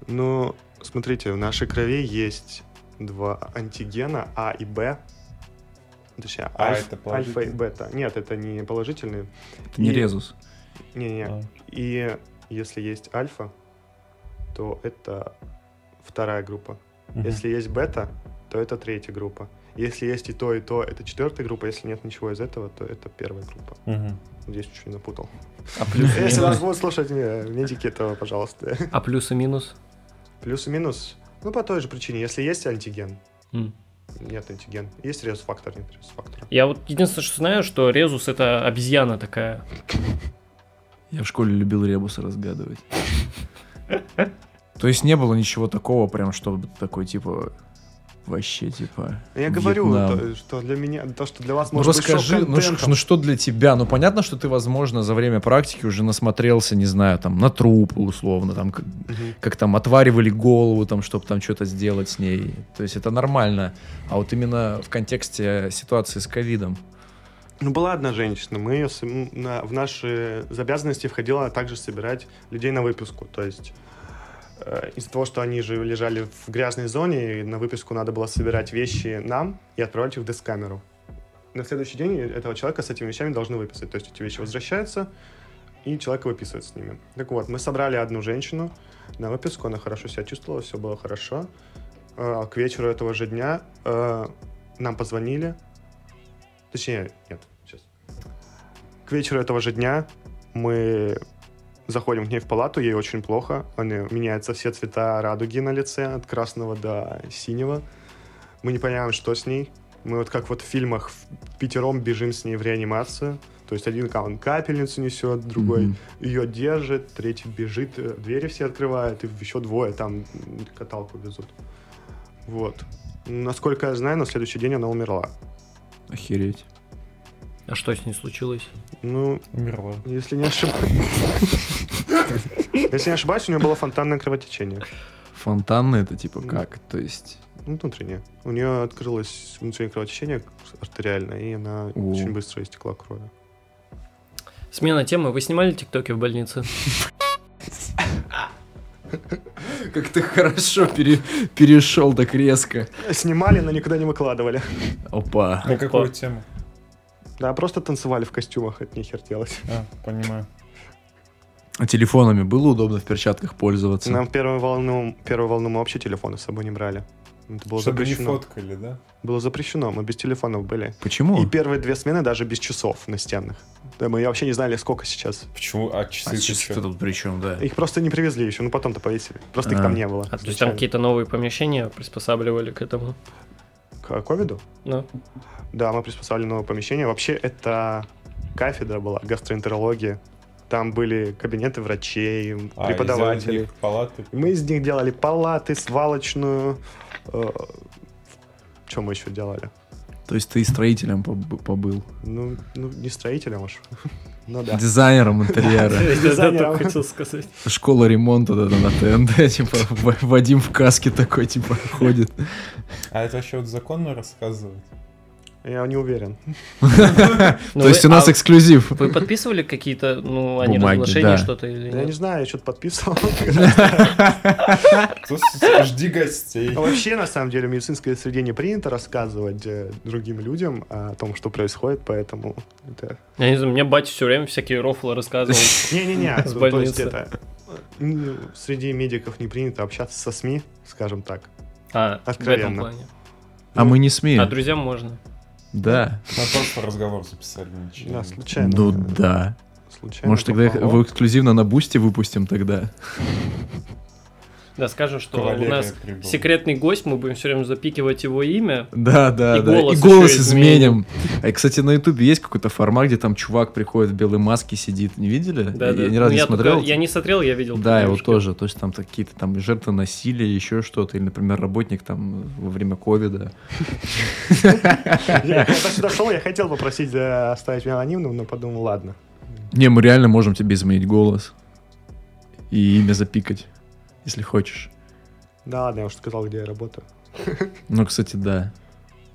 Ну, 0.07 0.55
смотрите, 0.81 1.31
в 1.33 1.37
нашей 1.37 1.67
крови 1.67 2.05
есть 2.05 2.63
два 3.05 3.51
антигена 3.55 4.27
А 4.35 4.51
и 4.51 4.65
Б. 4.65 4.97
Точнее, 6.21 6.51
А, 6.55 6.71
альф- 6.73 6.87
это 6.91 7.09
альфа 7.09 7.39
и 7.41 7.49
бета. 7.49 7.89
Нет, 7.93 8.15
это 8.17 8.35
не 8.35 8.63
положительные. 8.63 9.25
Это 9.65 9.81
не 9.81 9.89
И- 9.89 9.93
резус. 9.93 10.35
Не-не. 10.93 11.25
А. 11.25 11.41
И 11.67 12.17
если 12.49 12.81
есть 12.81 13.09
альфа, 13.13 13.51
то 14.55 14.79
это 14.83 15.33
вторая 16.03 16.43
группа. 16.43 16.77
Мгм. 17.09 17.23
Если 17.25 17.49
есть 17.49 17.69
бета, 17.69 18.09
то 18.49 18.59
это 18.59 18.77
третья 18.77 19.13
группа. 19.13 19.47
Если 19.77 20.05
есть 20.05 20.29
и 20.29 20.33
то, 20.33 20.53
и 20.53 20.59
то, 20.59 20.83
это 20.83 21.03
четвертая 21.03 21.45
группа. 21.45 21.65
Если 21.65 21.87
нет 21.87 22.03
ничего 22.03 22.31
из 22.31 22.41
этого, 22.41 22.69
то 22.69 22.83
это 22.85 23.07
первая 23.09 23.45
группа. 23.45 23.77
Мгм. 23.85 24.19
Здесь 24.47 24.65
чуть 24.67 24.87
не 24.87 24.93
напутал. 24.93 25.29
А 25.79 25.85
плюс 25.85 26.15
и 26.17 26.21
Если 26.21 26.41
минус? 26.41 26.59
будут 26.59 26.77
слушать 26.77 27.07
э, 27.09 27.45
медики, 27.49 27.89
то, 27.89 28.15
пожалуйста. 28.15 28.77
А 28.91 28.99
плюс 28.99 29.31
и 29.31 29.35
минус? 29.35 29.75
Плюс 30.41 30.67
и 30.67 30.69
минус. 30.69 31.15
Ну, 31.43 31.51
по 31.51 31.63
той 31.63 31.81
же 31.81 31.87
причине. 31.87 32.19
Если 32.21 32.41
есть 32.43 32.65
антиген, 32.67 33.17
М. 33.53 33.73
нет 34.19 34.49
антиген. 34.49 34.89
Есть 35.03 35.23
резус-фактор, 35.23 35.75
нет 35.77 35.87
резус-фактора. 35.91 36.45
Я 36.49 36.65
вот 36.67 36.79
единственное, 36.87 37.23
что 37.25 37.37
знаю, 37.37 37.63
что 37.63 37.89
резус 37.89 38.27
это 38.27 38.65
обезьяна 38.65 39.17
такая. 39.17 39.65
Я 41.11 41.23
в 41.23 41.27
школе 41.27 41.53
любил 41.53 41.83
ребусы 41.85 42.21
разгадывать. 42.21 42.79
То 44.79 44.87
есть 44.87 45.03
не 45.03 45.15
было 45.15 45.33
ничего 45.35 45.67
такого, 45.67 46.07
прям, 46.07 46.31
чтобы 46.31 46.67
такой, 46.79 47.05
типа, 47.05 47.51
вообще, 48.25 48.69
типа, 48.69 49.15
Я 49.35 49.49
говорю, 49.49 49.87
Вьетнам. 49.91 50.19
то, 50.19 50.35
что 50.35 50.61
для 50.61 50.75
меня, 50.75 51.05
то, 51.15 51.25
что 51.25 51.43
для 51.43 51.53
вас 51.55 51.71
Ну 51.71 51.79
может 51.79 51.97
расскажи, 51.97 52.39
быть 52.39 52.47
ну, 52.49 52.61
ш- 52.61 52.77
ну 52.87 52.95
что 52.95 53.17
для 53.17 53.35
тебя? 53.35 53.75
Ну 53.75 53.85
понятно, 53.85 54.21
что 54.23 54.37
ты, 54.37 54.47
возможно, 54.47 55.03
за 55.03 55.13
время 55.13 55.39
практики 55.39 55.85
уже 55.85 56.03
насмотрелся, 56.03 56.75
не 56.75 56.85
знаю, 56.85 57.17
там, 57.19 57.37
на 57.39 57.49
трупы 57.49 57.99
условно, 57.99 58.53
там, 58.53 58.71
как, 58.71 58.85
Мгм. 58.85 59.35
как 59.39 59.55
там 59.55 59.75
отваривали 59.75 60.29
голову, 60.29 60.85
там, 60.85 61.01
чтобы 61.01 61.25
там 61.25 61.41
что-то 61.41 61.65
сделать 61.65 62.09
с 62.09 62.19
ней. 62.19 62.53
То 62.77 62.83
есть 62.83 62.95
это 62.95 63.11
нормально. 63.11 63.73
А 64.09 64.17
вот 64.17 64.31
именно 64.33 64.79
в 64.83 64.89
контексте 64.89 65.69
ситуации 65.71 66.19
с 66.19 66.27
ковидом. 66.27 66.77
Ну, 67.59 67.69
была 67.69 67.93
одна 67.93 68.11
женщина, 68.11 68.57
мы 68.57 68.73
ее 68.73 68.87
в 68.87 69.71
наши 69.71 70.45
обязанности 70.57 71.05
входило 71.07 71.49
также 71.51 71.75
собирать 71.75 72.27
людей 72.49 72.71
на 72.71 72.81
выписку. 72.81 73.25
То 73.31 73.43
есть 73.43 73.71
э, 73.71 74.00
из-за 74.95 75.09
того, 75.09 75.25
что 75.25 75.41
они 75.41 75.61
же 75.61 75.83
лежали 75.83 76.27
в 76.45 76.49
грязной 76.49 76.87
зоне, 76.87 77.39
и 77.39 77.43
на 77.43 77.57
выписку 77.57 77.93
надо 77.93 78.11
было 78.11 78.27
собирать 78.27 78.73
вещи 78.73 79.21
нам 79.23 79.59
и 79.75 79.81
отправлять 79.81 80.17
их 80.17 80.23
в 80.23 80.25
дескамеру. 80.25 80.81
На 81.53 81.63
следующий 81.63 81.97
день 81.97 82.19
этого 82.19 82.55
человека 82.55 82.81
с 82.81 82.89
этими 82.89 83.07
вещами 83.07 83.33
должны 83.33 83.57
выписать. 83.57 83.91
То 83.91 83.97
есть 83.97 84.09
эти 84.11 84.23
вещи 84.23 84.39
возвращаются, 84.39 85.09
и 85.83 85.97
человека 85.97 86.27
выписывают 86.27 86.63
с 86.63 86.75
ними. 86.75 86.99
Так 87.15 87.31
вот, 87.31 87.49
мы 87.49 87.59
собрали 87.59 87.95
одну 87.97 88.21
женщину 88.21 88.71
на 89.19 89.29
выписку, 89.29 89.67
она 89.67 89.77
хорошо 89.77 90.07
себя 90.07 90.23
чувствовала, 90.23 90.61
все 90.61 90.77
было 90.77 90.95
хорошо. 90.95 91.47
Э, 92.17 92.45
К 92.49 92.57
вечеру 92.57 92.87
этого 92.87 93.13
же 93.13 93.27
дня 93.27 93.61
э, 93.83 94.27
нам 94.79 94.95
позвонили. 94.95 95.55
Точнее, 96.71 97.11
нет, 97.29 97.41
сейчас. 97.65 97.81
К 99.05 99.11
вечеру 99.11 99.41
этого 99.41 99.59
же 99.59 99.71
дня 99.71 100.07
мы 100.53 101.17
заходим 101.91 102.25
к 102.25 102.29
ней 102.29 102.39
в 102.39 102.45
палату, 102.47 102.81
ей 102.81 102.93
очень 102.93 103.21
плохо. 103.21 103.65
Они, 103.75 103.93
меняются 104.09 104.53
все 104.53 104.71
цвета 104.71 105.21
радуги 105.21 105.59
на 105.59 105.71
лице, 105.71 106.05
от 106.05 106.25
красного 106.25 106.75
до 106.75 107.21
синего. 107.29 107.81
Мы 108.63 108.71
не 108.71 108.79
понимаем, 108.79 109.11
что 109.11 109.35
с 109.35 109.45
ней. 109.45 109.69
Мы 110.03 110.17
вот 110.17 110.29
как 110.29 110.49
вот 110.49 110.61
в 110.61 110.65
фильмах 110.65 111.09
в 111.09 111.57
пятером 111.59 111.99
бежим 111.99 112.33
с 112.33 112.45
ней 112.45 112.55
в 112.55 112.61
реанимацию. 112.61 113.37
То 113.67 113.75
есть 113.75 113.87
один 113.87 114.09
он 114.13 114.37
капельницу 114.37 115.01
несет, 115.01 115.47
другой 115.47 115.85
Мгм. 115.85 115.95
ее 116.19 116.45
держит, 116.45 117.13
третий 117.13 117.47
бежит, 117.47 117.97
э, 117.97 118.15
двери 118.17 118.47
все 118.47 118.65
открывает, 118.65 119.23
и 119.23 119.29
еще 119.39 119.61
двое 119.61 119.93
там 119.93 120.25
каталку 120.75 121.17
везут. 121.17 121.45
Вот. 122.47 122.83
Насколько 123.27 123.87
я 123.87 123.95
знаю, 123.95 124.17
на 124.17 124.25
следующий 124.25 124.59
день 124.59 124.73
она 124.73 124.89
умерла. 124.89 125.29
Охереть. 126.09 126.65
А 127.71 127.75
что 127.75 127.95
с 127.95 128.05
ней 128.05 128.11
случилось? 128.13 128.67
Ну, 129.01 129.39
Умерла. 129.53 129.93
если 130.05 130.35
не 130.35 130.43
ошибаюсь... 130.43 130.91
Если 132.73 133.09
не 133.09 133.13
ошибаюсь, 133.13 133.47
у 133.47 133.53
нее 133.53 133.59
было 133.61 133.75
фонтанное 133.75 134.19
кровотечение. 134.19 134.81
Фонтанное 135.35 136.03
это 136.03 136.17
типа 136.17 136.41
как? 136.41 136.79
То 136.89 136.97
есть... 136.97 137.37
Ну, 137.65 137.77
внутреннее. 137.81 138.21
У 138.43 138.51
нее 138.51 138.83
открылось 138.83 139.57
внутреннее 139.61 139.89
кровотечение 139.89 140.43
артериальное, 140.81 141.39
и 141.39 141.53
она 141.53 141.85
очень 141.95 142.33
быстро 142.33 142.61
истекла 142.61 142.93
кровью. 142.93 143.31
Смена 144.69 145.05
темы. 145.05 145.31
Вы 145.31 145.39
снимали 145.39 145.71
тиктоки 145.71 146.11
в 146.11 146.17
больнице? 146.17 146.63
Как 149.93 150.09
ты 150.09 150.21
хорошо 150.21 150.87
пере- 150.87 151.21
перешел 151.55 152.13
так 152.13 152.33
резко. 152.35 152.89
Снимали, 153.11 153.61
но 153.61 153.71
никуда 153.71 153.97
не 153.97 154.03
выкладывали. 154.03 154.61
Опа. 155.09 155.63
На 155.65 155.77
какую 155.77 156.09
тему? 156.09 156.43
Да, 157.41 157.53
просто 157.53 157.81
танцевали 157.81 158.23
в 158.25 158.31
костюмах, 158.31 158.81
это 158.81 158.97
нехер 158.97 159.21
делать. 159.27 159.59
А, 159.69 159.85
понимаю. 160.05 160.45
А 161.77 161.87
телефонами 161.87 162.43
было 162.43 162.69
удобно 162.69 162.99
в 162.99 163.03
перчатках 163.03 163.55
пользоваться? 163.55 164.11
Нам 164.11 164.27
первую 164.27 164.59
волну, 164.59 165.15
первую 165.25 165.49
волну 165.49 165.69
мы 165.69 165.79
вообще 165.79 165.99
телефоны 165.99 166.37
с 166.37 166.41
собой 166.41 166.63
не 166.63 166.71
брали. 166.71 167.03
Это 167.49 167.67
было 167.67 167.81
Чтобы 167.81 168.05
не 168.05 168.11
запрещено. 168.11 168.37
фоткали, 168.37 168.75
да? 168.75 168.99
Было 169.23 169.39
запрещено, 169.41 169.91
мы 169.91 170.03
без 170.03 170.15
телефонов 170.15 170.65
были. 170.65 170.93
Почему? 171.01 171.41
И 171.41 171.45
первые 171.45 171.81
две 171.81 171.95
смены 171.95 172.21
даже 172.21 172.45
без 172.45 172.59
часов 172.59 173.07
настенных. 173.07 173.57
Да, 173.99 174.07
мы 174.09 174.25
вообще 174.25 174.45
не 174.45 174.53
знали, 174.53 174.75
сколько 174.77 175.05
сейчас. 175.05 175.47
Почему? 175.53 175.89
А 175.93 176.05
часы 176.05 176.35
А 176.35 176.37
чё? 176.37 176.53
что 176.53 176.81
тут 176.81 176.97
при 176.99 177.11
чем, 177.11 177.41
да? 177.41 177.55
Их 177.57 177.75
просто 177.75 177.99
не 177.99 178.09
привезли 178.09 178.45
еще, 178.45 178.63
ну 178.63 178.69
потом-то 178.69 178.99
повесили. 179.01 179.39
Просто 179.53 179.71
их 179.73 179.79
А. 179.79 179.83
там 179.83 179.95
не 179.95 180.07
было. 180.07 180.25
А 180.31 180.37
то 180.37 180.45
есть 180.45 180.59
там 180.59 180.71
какие-то 180.71 180.97
новые 180.97 181.25
помещения 181.25 181.87
приспосабливали 181.87 182.71
к 182.71 182.81
этому? 182.81 183.15
К 184.01 184.21
ковиду? 184.21 184.59
Ну, 184.85 185.05
Да, 185.73 185.91
мы 185.93 186.01
приспособили 186.03 186.45
новое 186.45 186.63
помещение. 186.63 187.07
Вообще, 187.07 187.33
это 187.33 188.05
кафедра 188.55 188.99
была, 188.99 189.19
гастроэнтерология. 189.23 190.19
Там 190.69 190.91
были 190.93 191.33
кабинеты 191.33 191.81
врачей, 191.81 192.71
А, 192.75 192.87
преподавателей. 192.87 193.55
из 193.57 193.61
них 193.61 193.73
палаты. 193.75 194.25
Мы 194.31 194.51
из 194.51 194.63
них 194.69 194.81
делали 194.83 195.11
палаты, 195.11 195.75
свалочную. 195.75 196.77
Что 198.85 199.01
мы 199.01 199.13
еще 199.13 199.29
делали? 199.29 199.69
То 200.27 200.35
есть 200.35 200.49
ты 200.49 200.63
строителем 200.63 201.21
поб- 201.23 201.61
побыл? 201.63 202.03
Ну, 202.23 202.55
ну 202.75 202.89
не 202.89 203.09
строителем 203.09 203.63
уж. 203.63 203.79
Ну 204.51 204.63
да. 204.63 204.75
Дизайнером 204.77 205.43
интерьера. 205.43 205.93
я 205.93 206.15
Дизайнером. 206.15 206.73
так 206.73 206.83
хотел 206.83 207.03
сказать. 207.05 207.45
Школа 207.65 208.03
ремонта 208.05 208.53
да, 208.53 208.75
на 208.75 208.91
ТНТ, 208.91 209.49
типа, 209.51 209.77
Вадим 210.21 210.59
в 210.59 210.71
каске 210.71 211.09
такой, 211.09 211.45
типа, 211.45 211.77
ходит. 211.93 212.33
А 213.11 213.23
это 213.23 213.37
вообще 213.37 213.59
вот 213.59 213.67
законно 213.67 214.13
рассказывать? 214.13 214.83
Я 215.63 215.85
не 215.85 215.95
уверен. 215.95 216.37
Ну, 217.73 217.81
То 217.81 217.87
есть 217.87 218.03
у 218.05 218.09
нас 218.09 218.27
а 218.27 218.31
эксклюзив. 218.31 218.91
Вы 218.91 219.09
подписывали 219.09 219.61
какие-то, 219.63 220.15
ну, 220.15 220.59
они 220.59 220.77
разглашения, 220.79 221.37
что-то 221.37 221.67
или 221.67 221.89
Я 221.95 222.03
не 222.03 222.11
знаю, 222.11 222.41
я 222.41 222.45
что-то 222.45 222.63
подписывал. 222.65 223.17
Жди 225.83 226.07
гостей. 226.07 226.73
А 226.75 226.79
Вообще, 226.81 227.15
на 227.15 227.27
самом 227.27 227.49
деле, 227.51 227.67
в 227.67 227.71
медицинской 227.71 228.15
среде 228.17 228.41
не 228.41 228.53
принято 228.53 228.89
рассказывать 228.89 229.65
э, 229.65 229.91
другим 230.03 230.39
людям 230.39 230.85
о 230.89 231.13
том, 231.15 231.35
что 231.35 231.49
происходит, 231.49 232.01
поэтому 232.05 232.55
это... 232.87 233.17
Я 233.37 233.51
не 233.51 233.57
знаю, 233.57 233.71
мне 233.73 233.83
батя 233.83 234.11
все 234.11 234.25
время 234.25 234.45
всякие 234.47 234.81
рофлы 234.81 235.15
рассказывал. 235.15 235.57
Не-не-не, 235.91 236.41
то 236.43 236.79
есть 236.79 236.99
это... 236.99 237.29
м, 237.99 238.37
Среди 238.55 238.91
медиков 238.93 239.39
не 239.39 239.47
принято 239.47 239.83
общаться 239.83 240.17
со 240.17 240.31
СМИ, 240.31 240.61
скажем 240.87 241.21
так. 241.21 241.41
А, 241.93 242.17
в 242.17 242.21
этом 242.21 242.31
Откровенно. 242.31 242.81
плане. 242.81 243.07
А 243.75 243.85
мы 243.85 243.99
не 243.99 244.07
А 244.07 244.11
смеем. 244.11 244.49
друзьям 244.49 244.79
можно. 244.79 245.17
Да. 245.73 246.19
Мы 246.37 246.43
просто 246.53 246.81
разговор 246.81 247.23
записали. 247.25 247.69
ничего. 247.69 248.13
Да, 248.13 248.23
случайно. 248.23 248.71
Ну 248.75 248.91
да. 248.91 249.55
Случайно 249.99 250.29
Может 250.29 250.45
тогда 250.47 250.67
попало. 250.69 250.83
его 250.89 251.03
эксклюзивно 251.03 251.53
на 251.53 251.63
бусте 251.63 251.99
выпустим 251.99 252.47
тогда? 252.47 252.89
Да, 254.77 254.87
скажем, 254.87 255.19
что 255.19 255.37
у 255.39 255.41
Кавалерия 255.41 255.69
нас 255.69 255.93
прибыла. 256.01 256.23
секретный 256.23 256.75
гость, 256.75 257.05
мы 257.05 257.17
будем 257.17 257.35
все 257.35 257.49
время 257.49 257.65
запикивать 257.65 258.23
его 258.23 258.41
имя. 258.41 258.87
Да, 258.93 259.31
да, 259.31 259.57
И 259.57 259.61
да. 259.61 259.71
голос 259.73 259.97
и 259.97 260.01
голос 260.01 260.31
еще 260.31 260.41
изменим. 260.41 261.05
А, 261.43 261.51
кстати, 261.51 261.81
на 261.81 261.91
Ютубе 261.91 262.25
есть 262.25 262.41
какой-то 262.41 262.69
формат, 262.69 263.07
где 263.07 263.17
там 263.17 263.35
чувак 263.35 263.73
приходит 263.73 264.11
в 264.11 264.15
белой 264.15 264.37
маске, 264.39 264.75
сидит. 264.75 265.17
Не 265.17 265.27
видели? 265.27 265.63
Да, 265.63 265.91
да. 265.93 266.03
Я 266.03 266.09
ни 266.09 266.15
разу 266.17 266.29
Ну, 266.29 266.31
не 266.31 266.37
я 266.37 266.45
смотрел. 266.45 266.73
только- 266.75 266.87
я 266.87 266.95
не 266.97 267.07
смотрел, 267.07 267.41
я 267.41 267.53
видел. 267.53 267.77
Да, 267.77 268.01
его 268.01 268.15
тоже. 268.15 268.53
То 268.55 268.65
есть 268.65 268.77
там 268.79 268.91
какие-то 268.93 269.35
там 269.35 269.59
жертвы 269.59 269.91
насилия, 269.91 270.47
еще 270.47 270.81
что-то. 270.81 271.17
Или, 271.17 271.25
например, 271.25 271.59
работник 271.59 272.01
там 272.03 272.43
во 272.57 272.69
время 272.69 272.95
ковида. 272.95 273.51
Я 275.43 275.65
сюда 275.65 276.09
шел, 276.09 276.31
я 276.31 276.39
хотел 276.39 276.69
попросить 276.69 277.13
э, 277.13 277.51
оставить 277.51 277.85
меня 277.85 277.99
анонимным, 277.99 278.35
но 278.37 278.43
подумал, 278.45 278.83
ладно. 278.83 279.15
Не, 279.73 279.89
мы 279.89 280.01
реально 280.01 280.27
можем 280.27 280.53
тебе 280.53 280.75
изменить 280.75 281.05
голос. 281.07 281.53
И 282.71 282.99
имя 282.99 283.13
запикать, 283.13 283.67
если 284.25 284.41
хочешь. 284.41 284.89
Да 285.65 285.83
ладно, 285.83 285.99
я 286.01 286.05
уже 286.05 286.17
сказал, 286.17 286.45
где 286.45 286.57
я 286.57 286.65
работаю. 286.65 287.05
Ну, 287.87 288.05
кстати, 288.05 288.35
да. 288.35 288.73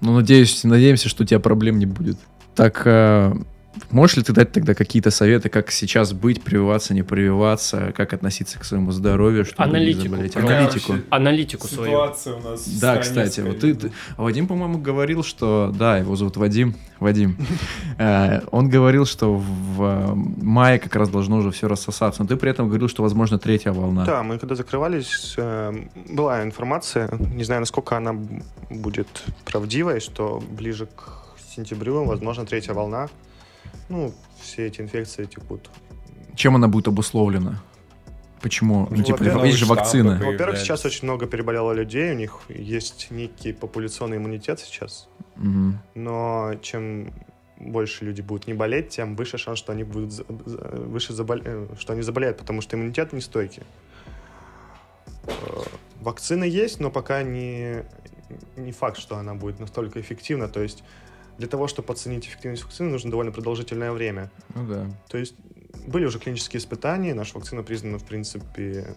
Ну, 0.01 0.15
надеюсь, 0.15 0.65
надеемся, 0.65 1.09
что 1.09 1.23
у 1.23 1.27
тебя 1.27 1.41
проблем 1.41 1.79
не 1.79 1.87
будет. 1.87 2.19
Так, 2.55 2.83
э, 2.85 3.35
можешь 3.91 4.17
ли 4.17 4.23
ты 4.23 4.33
дать 4.33 4.53
тогда 4.53 4.75
какие-то 4.75 5.11
советы, 5.11 5.49
как 5.49 5.71
сейчас 5.71 6.13
быть, 6.13 6.43
прививаться, 6.43 6.95
не 6.95 7.03
прививаться, 7.03 7.93
как 7.97 8.13
относиться 8.13 8.59
к 8.59 8.65
своему 8.65 8.93
здоровью, 8.93 9.45
чтобы 9.45 9.63
Аналитику. 9.63 10.03
не 10.03 10.09
заболеть? 10.09 10.37
Аналитику. 10.37 10.95
Аналитику 11.11 11.67
свою. 11.67 11.91
Ситуация 11.91 12.35
у 12.35 12.41
нас 12.41 12.69
Да, 12.81 12.99
кстати, 12.99 13.41
вот 13.41 13.61
ты, 13.61 13.75
ты- 13.75 13.93
Вадим, 14.17 14.47
по-моему, 14.47 14.79
говорил, 14.79 15.23
что, 15.23 15.73
да, 15.77 15.99
его 15.99 16.17
зовут 16.17 16.37
Вадим, 16.37 16.75
Вадим, 17.01 17.37
Э, 17.99 18.41
он 18.51 18.69
говорил, 18.69 19.07
что 19.07 19.35
в 19.35 19.83
э, 19.83 20.15
мае 20.43 20.79
как 20.79 20.97
раз 20.97 21.09
должно 21.09 21.39
уже 21.39 21.51
все 21.51 21.67
рассосаться, 21.69 22.23
но 22.23 22.29
ты 22.29 22.37
при 22.37 22.51
этом 22.51 22.69
говорил, 22.69 22.89
что, 22.89 23.03
возможно, 23.03 23.39
третья 23.39 23.73
волна. 23.73 24.05
Да, 24.05 24.23
мы 24.23 24.39
когда 24.39 24.55
закрывались, 24.55 25.35
э, 25.39 25.73
была 26.11 26.43
информация, 26.43 27.09
не 27.35 27.45
знаю, 27.45 27.61
насколько 27.61 27.97
она 27.97 28.15
будет 28.71 29.25
правдивой, 29.45 30.01
что 30.01 30.43
ближе 30.51 30.87
к 30.87 31.27
сентябрю, 31.55 32.05
возможно, 32.05 32.45
третья 32.45 32.75
волна. 32.75 33.09
Ну, 33.89 34.13
все 34.41 34.67
эти 34.67 34.81
инфекции 34.81 35.25
текут. 35.25 35.71
Чем 36.35 36.57
она 36.57 36.69
будет 36.69 36.89
обусловлена? 36.89 37.63
Почему? 38.43 38.87
Ну, 38.91 38.97
Ну, 38.97 39.03
типа, 39.03 39.19
во-первых, 39.19 39.45
есть 39.47 39.59
же 39.59 39.67
появляются. 39.67 39.99
Во-первых, 40.27 40.59
сейчас 40.59 40.85
очень 40.85 41.05
много 41.05 41.27
переболело 41.27 41.73
людей, 41.73 42.13
у 42.13 42.15
них 42.17 42.41
есть 42.49 43.09
некий 43.11 43.53
популяционный 43.53 44.19
иммунитет 44.19 44.61
сейчас, 44.61 45.09
Мгм. 45.37 45.79
но 45.95 46.55
чем 46.63 47.13
больше 47.59 48.05
люди 48.05 48.21
будут 48.21 48.47
не 48.47 48.55
болеть, 48.55 48.91
тем 48.91 49.17
выше 49.17 49.39
шанс, 49.39 49.59
что 49.59 49.73
они 49.73 49.85
будут 49.85 50.13
за- 50.13 50.27
за- 50.45 50.59
выше 50.77 51.13
забол- 51.15 51.41
э, 51.43 51.67
что 51.79 51.95
они 51.95 52.03
заболеют, 52.03 52.37
потому 52.37 52.61
что 52.61 52.77
иммунитет 52.77 53.13
нестойкий. 53.15 53.63
Э, 55.27 55.31
Вакцина 56.03 56.45
есть, 56.45 56.79
но 56.79 56.91
пока 56.91 57.23
не, 57.23 57.83
не 58.57 58.73
факт, 58.73 58.99
что 58.99 59.17
она 59.17 59.35
будет 59.35 59.59
настолько 59.59 60.01
эффективна. 60.01 60.49
То 60.49 60.61
есть 60.63 60.85
для 61.39 61.49
того, 61.49 61.67
чтобы 61.67 61.93
оценить 61.93 62.27
эффективность 62.27 62.65
вакцины, 62.65 62.91
нужно 62.91 63.11
довольно 63.11 63.33
продолжительное 63.33 63.93
время. 63.93 64.31
Ну 64.55 64.67
да. 64.67 64.87
То 65.09 65.19
есть 65.19 65.35
были 65.87 66.05
уже 66.05 66.19
клинические 66.19 66.61
испытания, 66.61 67.15
наша 67.15 67.35
вакцина 67.37 67.63
признана, 67.63 67.99
в 67.99 68.05
принципе, 68.05 68.95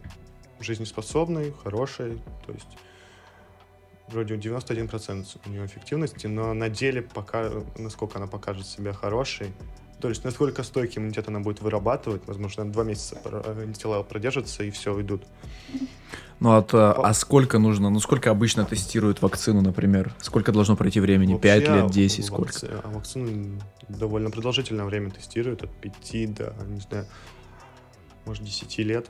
жизнеспособной, 0.59 1.53
хорошей. 1.63 2.21
То 2.45 2.53
есть 2.53 2.67
вроде 4.07 4.35
91% 4.35 5.25
у 5.45 5.49
нее 5.49 5.65
эффективности, 5.65 6.27
но 6.27 6.53
на 6.53 6.69
деле 6.69 7.01
пока, 7.01 7.51
насколько 7.77 8.17
она 8.17 8.27
покажет 8.27 8.65
себя 8.65 8.93
хорошей, 8.93 9.53
то 10.01 10.09
есть 10.09 10.23
насколько 10.23 10.63
стойкий 10.63 10.99
иммунитет 10.99 11.27
она 11.27 11.39
будет 11.39 11.61
вырабатывать, 11.61 12.21
возможно, 12.25 12.69
два 12.71 12.83
месяца 12.83 13.15
про- 13.15 13.43
антитела 13.61 14.01
продержатся 14.03 14.63
и 14.63 14.71
все, 14.71 14.93
уйдут. 14.93 15.23
Ну, 16.39 16.55
а, 16.55 16.61
то- 16.61 16.93
а 17.05 17.13
сколько 17.13 17.59
нужно, 17.59 17.89
ну, 17.89 17.99
сколько 17.99 18.31
обычно 18.31 18.63
тестируют 18.63 19.21
вакцину, 19.21 19.61
например? 19.61 20.13
Сколько 20.21 20.53
должно 20.53 20.77
пройти 20.77 21.01
времени? 21.01 21.33
Вообще, 21.33 21.59
лет, 21.59 21.91
10, 21.91 22.25
сколько? 22.25 22.53
вакци- 22.53 22.81
а 22.83 22.87
вакцину 22.89 23.59
довольно 23.89 24.31
продолжительное 24.31 24.85
время 24.85 25.09
тестируют, 25.11 25.63
от 25.63 25.71
5 25.81 26.27
до, 26.27 26.53
не 26.69 26.79
знаю, 26.79 27.05
может, 28.25 28.43
10 28.45 28.83
лет. 28.83 29.09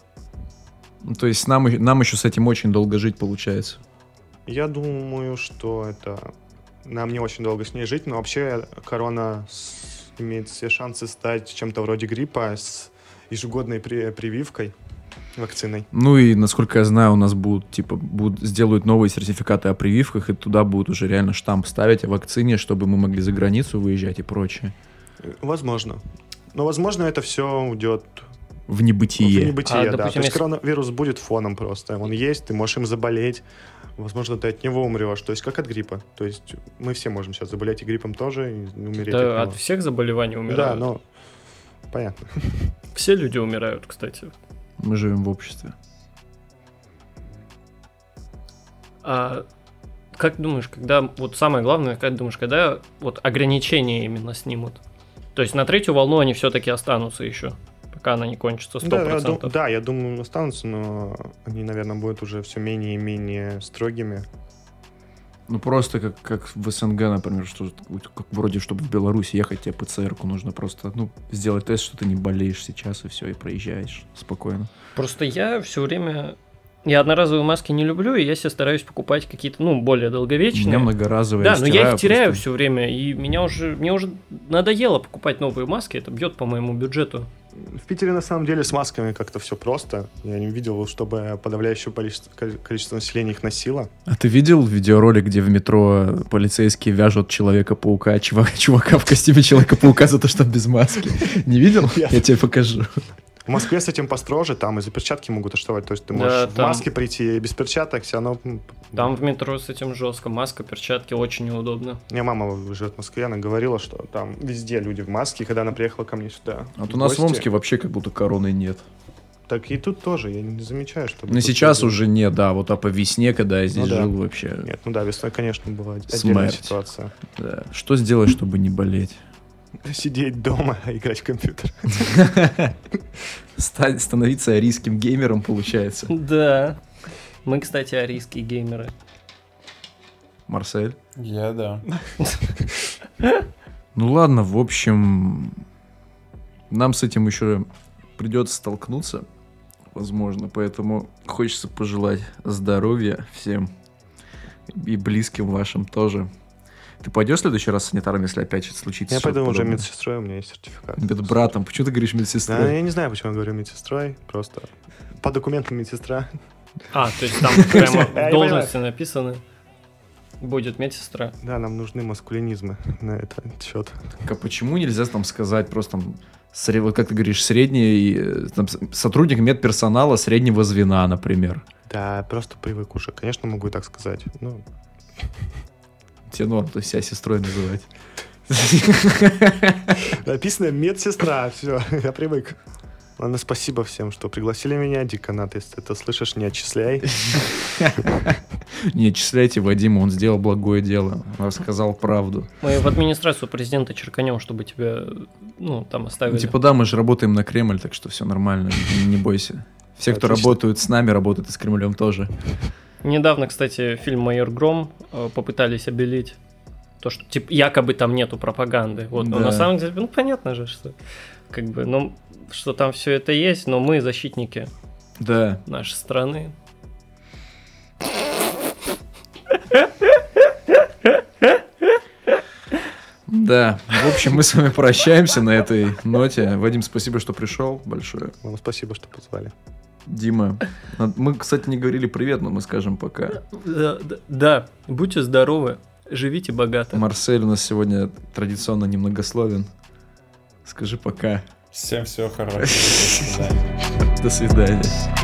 Ну, 1.03 1.13
то 1.13 1.27
есть 1.27 1.47
нам, 1.47 1.65
нам 1.65 1.99
еще 2.01 2.17
с 2.17 2.25
этим 2.25 2.47
очень 2.47 2.71
долго 2.71 2.97
жить 2.97 3.17
получается. 3.17 3.77
Я 4.47 4.67
думаю, 4.67 5.37
что 5.37 5.85
это 5.85 6.33
нам 6.83 7.09
не 7.13 7.19
очень 7.19 7.43
долго 7.43 7.63
с 7.63 7.75
ней 7.75 7.85
жить, 7.85 8.07
но 8.07 8.15
вообще 8.15 8.67
корона 8.83 9.45
с- 9.51 9.98
имеет 10.21 10.49
все 10.49 10.69
шансы 10.69 11.07
стать 11.07 11.53
чем-то 11.53 11.81
вроде 11.81 12.05
гриппа 12.07 12.55
с 12.55 12.91
ежегодной 13.29 13.79
при- 13.79 14.11
прививкой 14.11 14.73
вакциной. 15.37 15.85
Ну 15.91 16.17
и, 16.17 16.35
насколько 16.35 16.79
я 16.79 16.85
знаю, 16.85 17.13
у 17.13 17.15
нас 17.15 17.33
будут, 17.33 17.69
типа, 17.71 17.95
будут, 17.95 18.41
сделают 18.41 18.85
новые 18.85 19.09
сертификаты 19.09 19.69
о 19.69 19.73
прививках, 19.73 20.29
и 20.29 20.33
туда 20.33 20.63
будут 20.63 20.89
уже 20.89 21.07
реально 21.07 21.33
штамп 21.33 21.65
ставить 21.67 22.03
о 22.03 22.07
вакцине, 22.07 22.57
чтобы 22.57 22.87
мы 22.87 22.97
могли 22.97 23.21
за 23.21 23.31
границу 23.31 23.79
выезжать 23.79 24.19
и 24.19 24.23
прочее. 24.23 24.73
Возможно. 25.41 25.99
Но, 26.53 26.65
возможно, 26.65 27.03
это 27.03 27.21
все 27.21 27.61
уйдет 27.61 28.03
В 28.69 28.83
небытие. 28.83 29.45
В 29.45 29.47
небытие, 29.47 29.79
А, 29.79 29.85
да. 29.85 29.91
допустим, 29.97 30.13
То 30.13 30.19
есть 30.19 30.27
если- 30.27 30.37
коронавирус 30.39 30.89
будет 30.91 31.17
фоном 31.17 31.55
просто. 31.55 31.97
Он 31.97 32.11
есть, 32.11 32.45
ты 32.45 32.53
можешь 32.53 32.77
им 32.77 32.85
заболеть. 32.85 33.41
Возможно, 33.97 34.37
ты 34.37 34.49
от 34.49 34.63
него 34.63 34.83
умрешь. 34.83 35.21
То 35.23 35.31
есть 35.31 35.41
как 35.41 35.57
от 35.59 35.65
гриппа. 35.65 36.01
То 36.15 36.23
есть 36.25 36.53
мы 36.77 36.93
все 36.93 37.09
можем 37.09 37.33
сейчас 37.33 37.49
заболеть 37.49 37.81
и 37.81 37.85
гриппом 37.85 38.13
тоже, 38.13 38.51
и 38.51 38.65
умереть 38.79 39.11
Да, 39.11 39.41
от 39.41 39.47
от 39.47 39.47
него. 39.49 39.57
всех 39.57 39.81
заболеваний 39.81 40.35
Да, 40.35 40.39
умирают. 40.41 40.79
но 40.79 41.01
понятно. 41.91 42.27
Все 42.95 43.15
люди 43.15 43.37
умирают, 43.39 43.85
кстати. 43.87 44.29
Мы 44.77 44.95
живем 44.97 45.23
в 45.23 45.29
обществе. 45.29 45.73
А 49.03 49.45
как 50.17 50.39
думаешь, 50.39 50.67
когда 50.67 51.01
вот 51.01 51.35
самое 51.35 51.63
главное, 51.63 51.95
как 51.95 52.15
думаешь, 52.15 52.37
когда 52.37 52.79
вот 52.99 53.19
ограничения 53.23 54.05
именно 54.05 54.33
снимут? 54.33 54.73
То 55.33 55.41
есть 55.41 55.55
на 55.55 55.65
третью 55.65 55.93
волну 55.93 56.19
они 56.19 56.33
все-таки 56.33 56.69
останутся 56.69 57.23
еще, 57.23 57.53
пока 57.99 58.13
она 58.13 58.25
не 58.25 58.37
кончится 58.37 58.77
100%. 58.77 58.89
Да, 58.89 58.97
я, 59.11 59.19
дум- 59.19 59.39
да, 59.51 59.67
я 59.67 59.81
думаю, 59.81 60.21
останутся, 60.21 60.67
но 60.67 61.17
они, 61.45 61.63
наверное, 61.63 61.97
будут 61.97 62.23
уже 62.23 62.41
все 62.41 62.61
менее 62.61 62.95
и 62.95 62.97
менее 62.97 63.59
строгими. 63.59 64.23
Ну 65.49 65.59
просто 65.59 65.99
как, 65.99 66.21
как 66.21 66.49
в 66.55 66.71
СНГ, 66.71 67.01
например, 67.01 67.45
что 67.45 67.71
как 68.15 68.27
вроде, 68.31 68.59
чтобы 68.59 68.83
в 68.83 68.89
Беларусь 68.89 69.33
ехать, 69.33 69.61
тебе 69.61 69.73
ПЦР-ку 69.73 70.27
нужно 70.27 70.51
просто, 70.51 70.91
ну, 70.95 71.09
сделать 71.31 71.65
тест, 71.65 71.83
что 71.83 71.97
ты 71.97 72.05
не 72.05 72.15
болеешь 72.15 72.63
сейчас, 72.63 73.03
и 73.03 73.07
все, 73.09 73.27
и 73.27 73.33
проезжаешь 73.33 74.03
спокойно. 74.15 74.67
Просто 74.95 75.25
я 75.25 75.59
все 75.61 75.81
время... 75.81 76.35
Я 76.85 77.01
одноразовые 77.01 77.43
маски 77.43 77.73
не 77.73 77.83
люблю, 77.83 78.15
и 78.15 78.23
я 78.23 78.35
себе 78.35 78.49
стараюсь 78.51 78.83
покупать 78.83 79.25
какие-то, 79.25 79.61
ну, 79.61 79.81
более 79.81 80.07
У 80.07 80.11
долговечные. 80.11 80.67
меня 80.67 80.79
многоразовые. 80.79 81.43
Да, 81.43 81.57
но 81.59 81.65
я 81.67 81.91
их 81.91 81.99
теряю 81.99 82.27
просто. 82.27 82.41
все 82.41 82.51
время, 82.51 82.89
и 82.89 83.11
меня 83.13 83.43
уже, 83.43 83.75
мне 83.75 83.91
уже 83.91 84.09
надоело 84.47 84.99
покупать 84.99 85.41
новые 85.41 85.65
маски, 85.67 85.97
это 85.97 86.09
бьет 86.09 86.37
по 86.37 86.45
моему 86.45 86.73
бюджету. 86.73 87.25
В 87.81 87.87
Питере, 87.87 88.13
на 88.13 88.21
самом 88.21 88.45
деле, 88.45 88.63
с 88.63 88.71
масками 88.71 89.13
как-то 89.13 89.39
все 89.39 89.55
просто. 89.55 90.07
Я 90.23 90.39
не 90.39 90.47
видел, 90.47 90.85
чтобы 90.87 91.39
подавляющее 91.41 91.93
количество, 91.93 92.31
количество 92.63 92.95
населения 92.95 93.31
их 93.31 93.43
носило. 93.43 93.89
А 94.05 94.15
ты 94.15 94.27
видел 94.27 94.63
видеоролик, 94.63 95.25
где 95.25 95.41
в 95.41 95.49
метро 95.49 96.19
полицейские 96.29 96.95
вяжут 96.95 97.29
Человека-паука, 97.29 98.19
чувак, 98.19 98.53
чувака 98.57 98.97
в 98.97 99.05
костюме 99.05 99.41
Человека-паука 99.41 100.07
за 100.07 100.19
то, 100.19 100.27
что 100.27 100.43
без 100.43 100.67
маски? 100.67 101.09
Не 101.45 101.59
видел? 101.59 101.89
Я 101.95 102.21
тебе 102.21 102.37
покажу. 102.37 102.83
В 103.49 103.51
Москве 103.51 103.81
с 103.81 103.87
этим 103.87 104.07
построже, 104.07 104.55
там 104.55 104.77
и 104.77 104.81
за 104.83 104.91
перчатки 104.91 105.31
могут 105.31 105.55
оштовать. 105.55 105.83
То 105.87 105.93
есть 105.93 106.05
ты 106.05 106.13
Да, 106.13 106.19
можешь 106.19 106.49
в 106.49 106.53
там- 106.53 106.67
маске 106.67 106.91
прийти 106.91 107.37
и 107.37 107.39
без 107.39 107.51
перчаток, 107.51 108.03
все 108.03 108.17
равно... 108.17 108.37
Там 108.95 109.15
в 109.15 109.23
метро 109.23 109.57
с 109.57 109.69
этим 109.69 109.95
жестко, 109.95 110.29
маска, 110.29 110.61
перчатки 110.61 111.15
очень 111.15 111.47
неудобно. 111.47 111.97
У 112.11 112.13
меня 112.13 112.23
мама 112.23 112.55
живет 112.75 112.93
в 112.93 112.97
Москве, 112.97 113.25
она 113.25 113.37
говорила, 113.37 113.79
что 113.79 114.05
там 114.13 114.35
везде 114.39 114.79
люди 114.79 115.01
в 115.01 115.09
маске, 115.09 115.45
когда 115.45 115.63
она 115.63 115.71
приехала 115.71 116.05
ко 116.05 116.15
мне 116.15 116.29
сюда. 116.29 116.67
А 116.77 116.81
вот 116.81 116.91
в 116.91 116.93
у 116.93 116.99
нас 116.99 117.17
в 117.17 117.25
Омске 117.25 117.49
вообще 117.49 117.79
как 117.79 117.89
будто 117.89 118.11
короны 118.11 118.51
нет. 118.51 118.77
Так 119.47 119.71
и 119.71 119.77
тут 119.77 119.99
тоже, 120.03 120.29
я 120.29 120.43
не 120.43 120.61
замечаю, 120.61 121.07
что... 121.07 121.25
Ну 121.25 121.39
сейчас 121.39 121.81
уже 121.81 122.05
нет, 122.05 122.35
да, 122.35 122.53
вот 122.53 122.69
а 122.69 122.77
по 122.77 122.85
весне, 122.85 123.33
когда 123.33 123.61
я 123.61 123.67
здесь 123.67 123.83
Ну 123.85 123.89
да. 123.89 124.03
жил 124.03 124.11
вообще. 124.11 124.59
Нет, 124.63 124.79
ну 124.85 124.91
да, 124.91 125.03
весной, 125.03 125.31
конечно, 125.31 125.71
бывает 125.71 126.03
отдельная 126.05 126.49
Смерть. 126.51 126.63
ситуация. 126.63 127.11
Да. 127.39 127.63
Что 127.71 127.95
сделать, 127.95 128.29
чтобы 128.29 128.59
не 128.59 128.69
болеть? 128.69 129.15
Сидеть 129.93 130.41
дома, 130.41 130.77
играть 130.85 131.19
в 131.19 131.23
компьютер. 131.23 131.71
Стать, 133.57 134.01
становиться 134.01 134.53
арийским 134.53 134.97
геймером, 134.97 135.41
получается. 135.41 136.07
Да. 136.09 136.79
Мы, 137.45 137.59
кстати, 137.59 137.95
арийские 137.95 138.43
геймеры. 138.43 138.89
Марсель? 140.47 140.95
Я 141.15 141.53
да. 141.53 141.81
Ну 143.95 144.13
ладно, 144.13 144.43
в 144.43 144.57
общем, 144.57 145.51
нам 146.69 146.93
с 146.93 147.03
этим 147.03 147.27
еще 147.27 147.65
придется 148.17 148.55
столкнуться, 148.55 149.25
возможно, 149.93 150.47
поэтому 150.47 151.09
хочется 151.25 151.67
пожелать 151.67 152.21
здоровья 152.45 153.25
всем 153.33 153.69
и 154.85 154.95
близким 154.95 155.47
вашим 155.47 155.83
тоже. 155.83 156.29
Ты 157.03 157.11
пойдешь 157.11 157.39
в 157.39 157.41
следующий 157.41 157.71
раз 157.71 157.85
санитаром, 157.85 158.21
если 158.23 158.41
опять 158.41 158.65
что-то 158.65 158.79
случится? 158.79 159.15
Я 159.15 159.21
пойду 159.21 159.45
уже 159.45 159.63
медсестрой, 159.63 160.17
у 160.17 160.21
меня 160.21 160.35
есть 160.37 160.49
сертификат. 160.49 160.97
Медбратом. 160.97 161.63
Почему 161.63 161.85
ты 161.85 161.91
говоришь 161.91 162.11
Да, 162.11 162.19
медсестрой? 162.19 162.73
я 162.75 162.81
не 162.81 162.89
знаю, 162.89 163.09
почему 163.09 163.29
я 163.31 163.35
говорю 163.35 163.53
медсестрой, 163.53 164.17
просто 164.27 164.61
по 165.21 165.31
документам 165.31 165.77
медсестра. 165.77 166.29
А, 166.93 167.09
то 167.09 167.25
есть 167.25 167.39
там 167.39 167.51
прямо 167.71 168.29
должности 168.31 168.77
написано. 168.77 169.35
Будет 170.41 170.79
медсестра. 170.79 171.33
Да, 171.43 171.59
нам 171.59 171.75
нужны 171.77 172.01
маскулинизмы 172.03 172.77
на 173.01 173.11
этот 173.17 173.43
счет. 173.61 173.91
Так 174.21 174.31
а 174.31 174.35
почему 174.35 174.77
нельзя 174.77 175.05
там 175.05 175.25
сказать 175.25 175.69
просто 175.69 175.91
там, 175.93 176.15
сре- 176.53 176.79
вот 176.79 176.95
как 176.95 177.09
ты 177.09 177.13
говоришь, 177.13 177.43
средний, 177.43 178.13
э, 178.17 178.47
там, 178.55 178.67
сотрудник 178.93 179.39
медперсонала 179.39 180.15
среднего 180.15 180.63
звена, 180.63 181.05
например. 181.07 181.65
Да, 181.89 182.25
просто 182.29 182.55
привык 182.57 182.95
уже. 182.95 183.11
Конечно, 183.11 183.49
могу 183.49 183.67
и 183.67 183.71
так 183.71 183.83
сказать. 183.83 184.21
Ну, 184.39 184.61
Тебе 186.31 186.47
норм, 186.47 186.67
то 186.67 186.79
есть 186.79 186.89
себя 186.89 187.01
сестрой 187.01 187.39
называть. 187.39 187.81
написано 190.25 190.71
медсестра, 190.71 191.49
все, 191.49 191.81
я 192.03 192.11
привык. 192.11 192.55
Ладно, 193.19 193.37
спасибо 193.37 193.83
всем, 193.83 194.13
что 194.13 194.29
пригласили 194.29 194.75
меня. 194.75 195.03
Деканат, 195.03 195.53
если 195.53 195.75
ты 195.75 195.81
это 195.81 195.93
слышишь, 195.93 196.37
не 196.37 196.45
отчисляй. 196.45 197.03
Не 198.93 199.09
отчисляйте 199.09 199.59
Вадима, 199.59 199.99
он 199.99 200.09
сделал 200.09 200.37
благое 200.37 200.81
дело. 200.81 201.25
Он 201.37 201.47
рассказал 201.47 201.93
правду. 201.93 202.47
Мы 202.61 202.79
в 202.79 202.87
администрацию 202.87 203.49
президента 203.49 203.93
черканем, 203.93 204.39
чтобы 204.39 204.63
тебя, 204.63 204.99
ну, 205.57 205.83
там 205.83 206.03
Ну, 206.03 206.07
оставили. 206.07 206.37
типа, 206.37 206.59
да, 206.59 206.73
мы 206.73 206.85
же 206.85 206.95
работаем 206.95 207.33
на 207.33 207.43
Кремль, 207.43 207.77
так 207.79 207.93
что 207.93 208.07
все 208.07 208.23
нормально, 208.23 208.71
не, 209.05 209.17
бойся. 209.17 209.65
Все, 209.97 210.13
кто 210.13 210.29
работают 210.29 210.79
с 210.79 210.87
нами, 210.87 211.11
работают 211.11 211.49
и 211.49 211.51
с 211.51 211.57
Кремлем 211.57 211.93
тоже. 211.93 212.29
Недавно, 213.03 213.47
кстати, 213.47 213.95
фильм 213.95 214.19
«Майор 214.21 214.49
Гром» 214.51 214.91
э, 215.13 215.29
попытались 215.33 215.87
обелить. 215.87 216.35
То, 217.01 217.09
что, 217.09 217.23
типа, 217.25 217.47
якобы 217.51 217.93
там 217.93 218.13
нету 218.13 218.37
пропаганды. 218.37 219.07
Вот, 219.09 219.25
но 219.27 219.39
Да. 219.39 219.45
на 219.45 219.51
самом 219.53 219.77
деле, 219.77 219.93
ну, 219.95 220.07
понятно 220.07 220.53
же, 220.53 220.67
что, 220.67 220.91
как 221.49 221.65
бы, 221.65 221.85
ну, 221.85 222.13
что 222.51 222.73
там 222.73 222.91
все 222.91 223.11
это 223.11 223.31
есть, 223.31 223.67
но 223.67 223.79
мы 223.79 224.01
защитники 224.01 224.67
Да. 225.19 225.61
нашей 225.65 225.93
страны. 225.93 226.51
Да. 233.27 233.79
В 233.87 234.07
общем, 234.13 234.33
мы 234.33 234.43
с 234.43 234.53
вами 234.55 234.69
прощаемся 234.69 235.41
на 235.41 235.51
этой 235.51 235.95
ноте. 236.03 236.55
Вадим, 236.57 236.81
спасибо, 236.81 237.19
что 237.19 237.33
пришел. 237.33 237.81
Большое. 237.85 238.31
Вам 238.43 238.57
спасибо, 238.57 238.95
что 238.95 239.07
позвали. 239.07 239.51
Дима. 240.05 240.57
Мы, 240.97 241.35
кстати, 241.35 241.69
не 241.69 241.77
говорили 241.77 242.07
привет, 242.07 242.41
но 242.41 242.49
мы 242.49 242.61
скажем 242.61 242.97
пока. 242.97 243.29
Да, 243.65 243.97
да, 244.03 244.15
да, 244.27 244.67
будьте 244.87 245.21
здоровы, 245.21 245.77
живите 246.09 246.51
богато. 246.51 246.97
Марсель 246.97 247.43
у 247.43 247.47
нас 247.47 247.61
сегодня 247.63 248.09
традиционно 248.33 248.85
немногословен. 248.85 249.65
Скажи 250.65 250.97
пока. 250.97 251.43
Всем 251.71 252.05
всего 252.05 252.29
хорошего. 252.29 252.61
До 252.69 252.69
свидания. 252.69 254.19
До 254.23 254.29
свидания. 254.29 255.18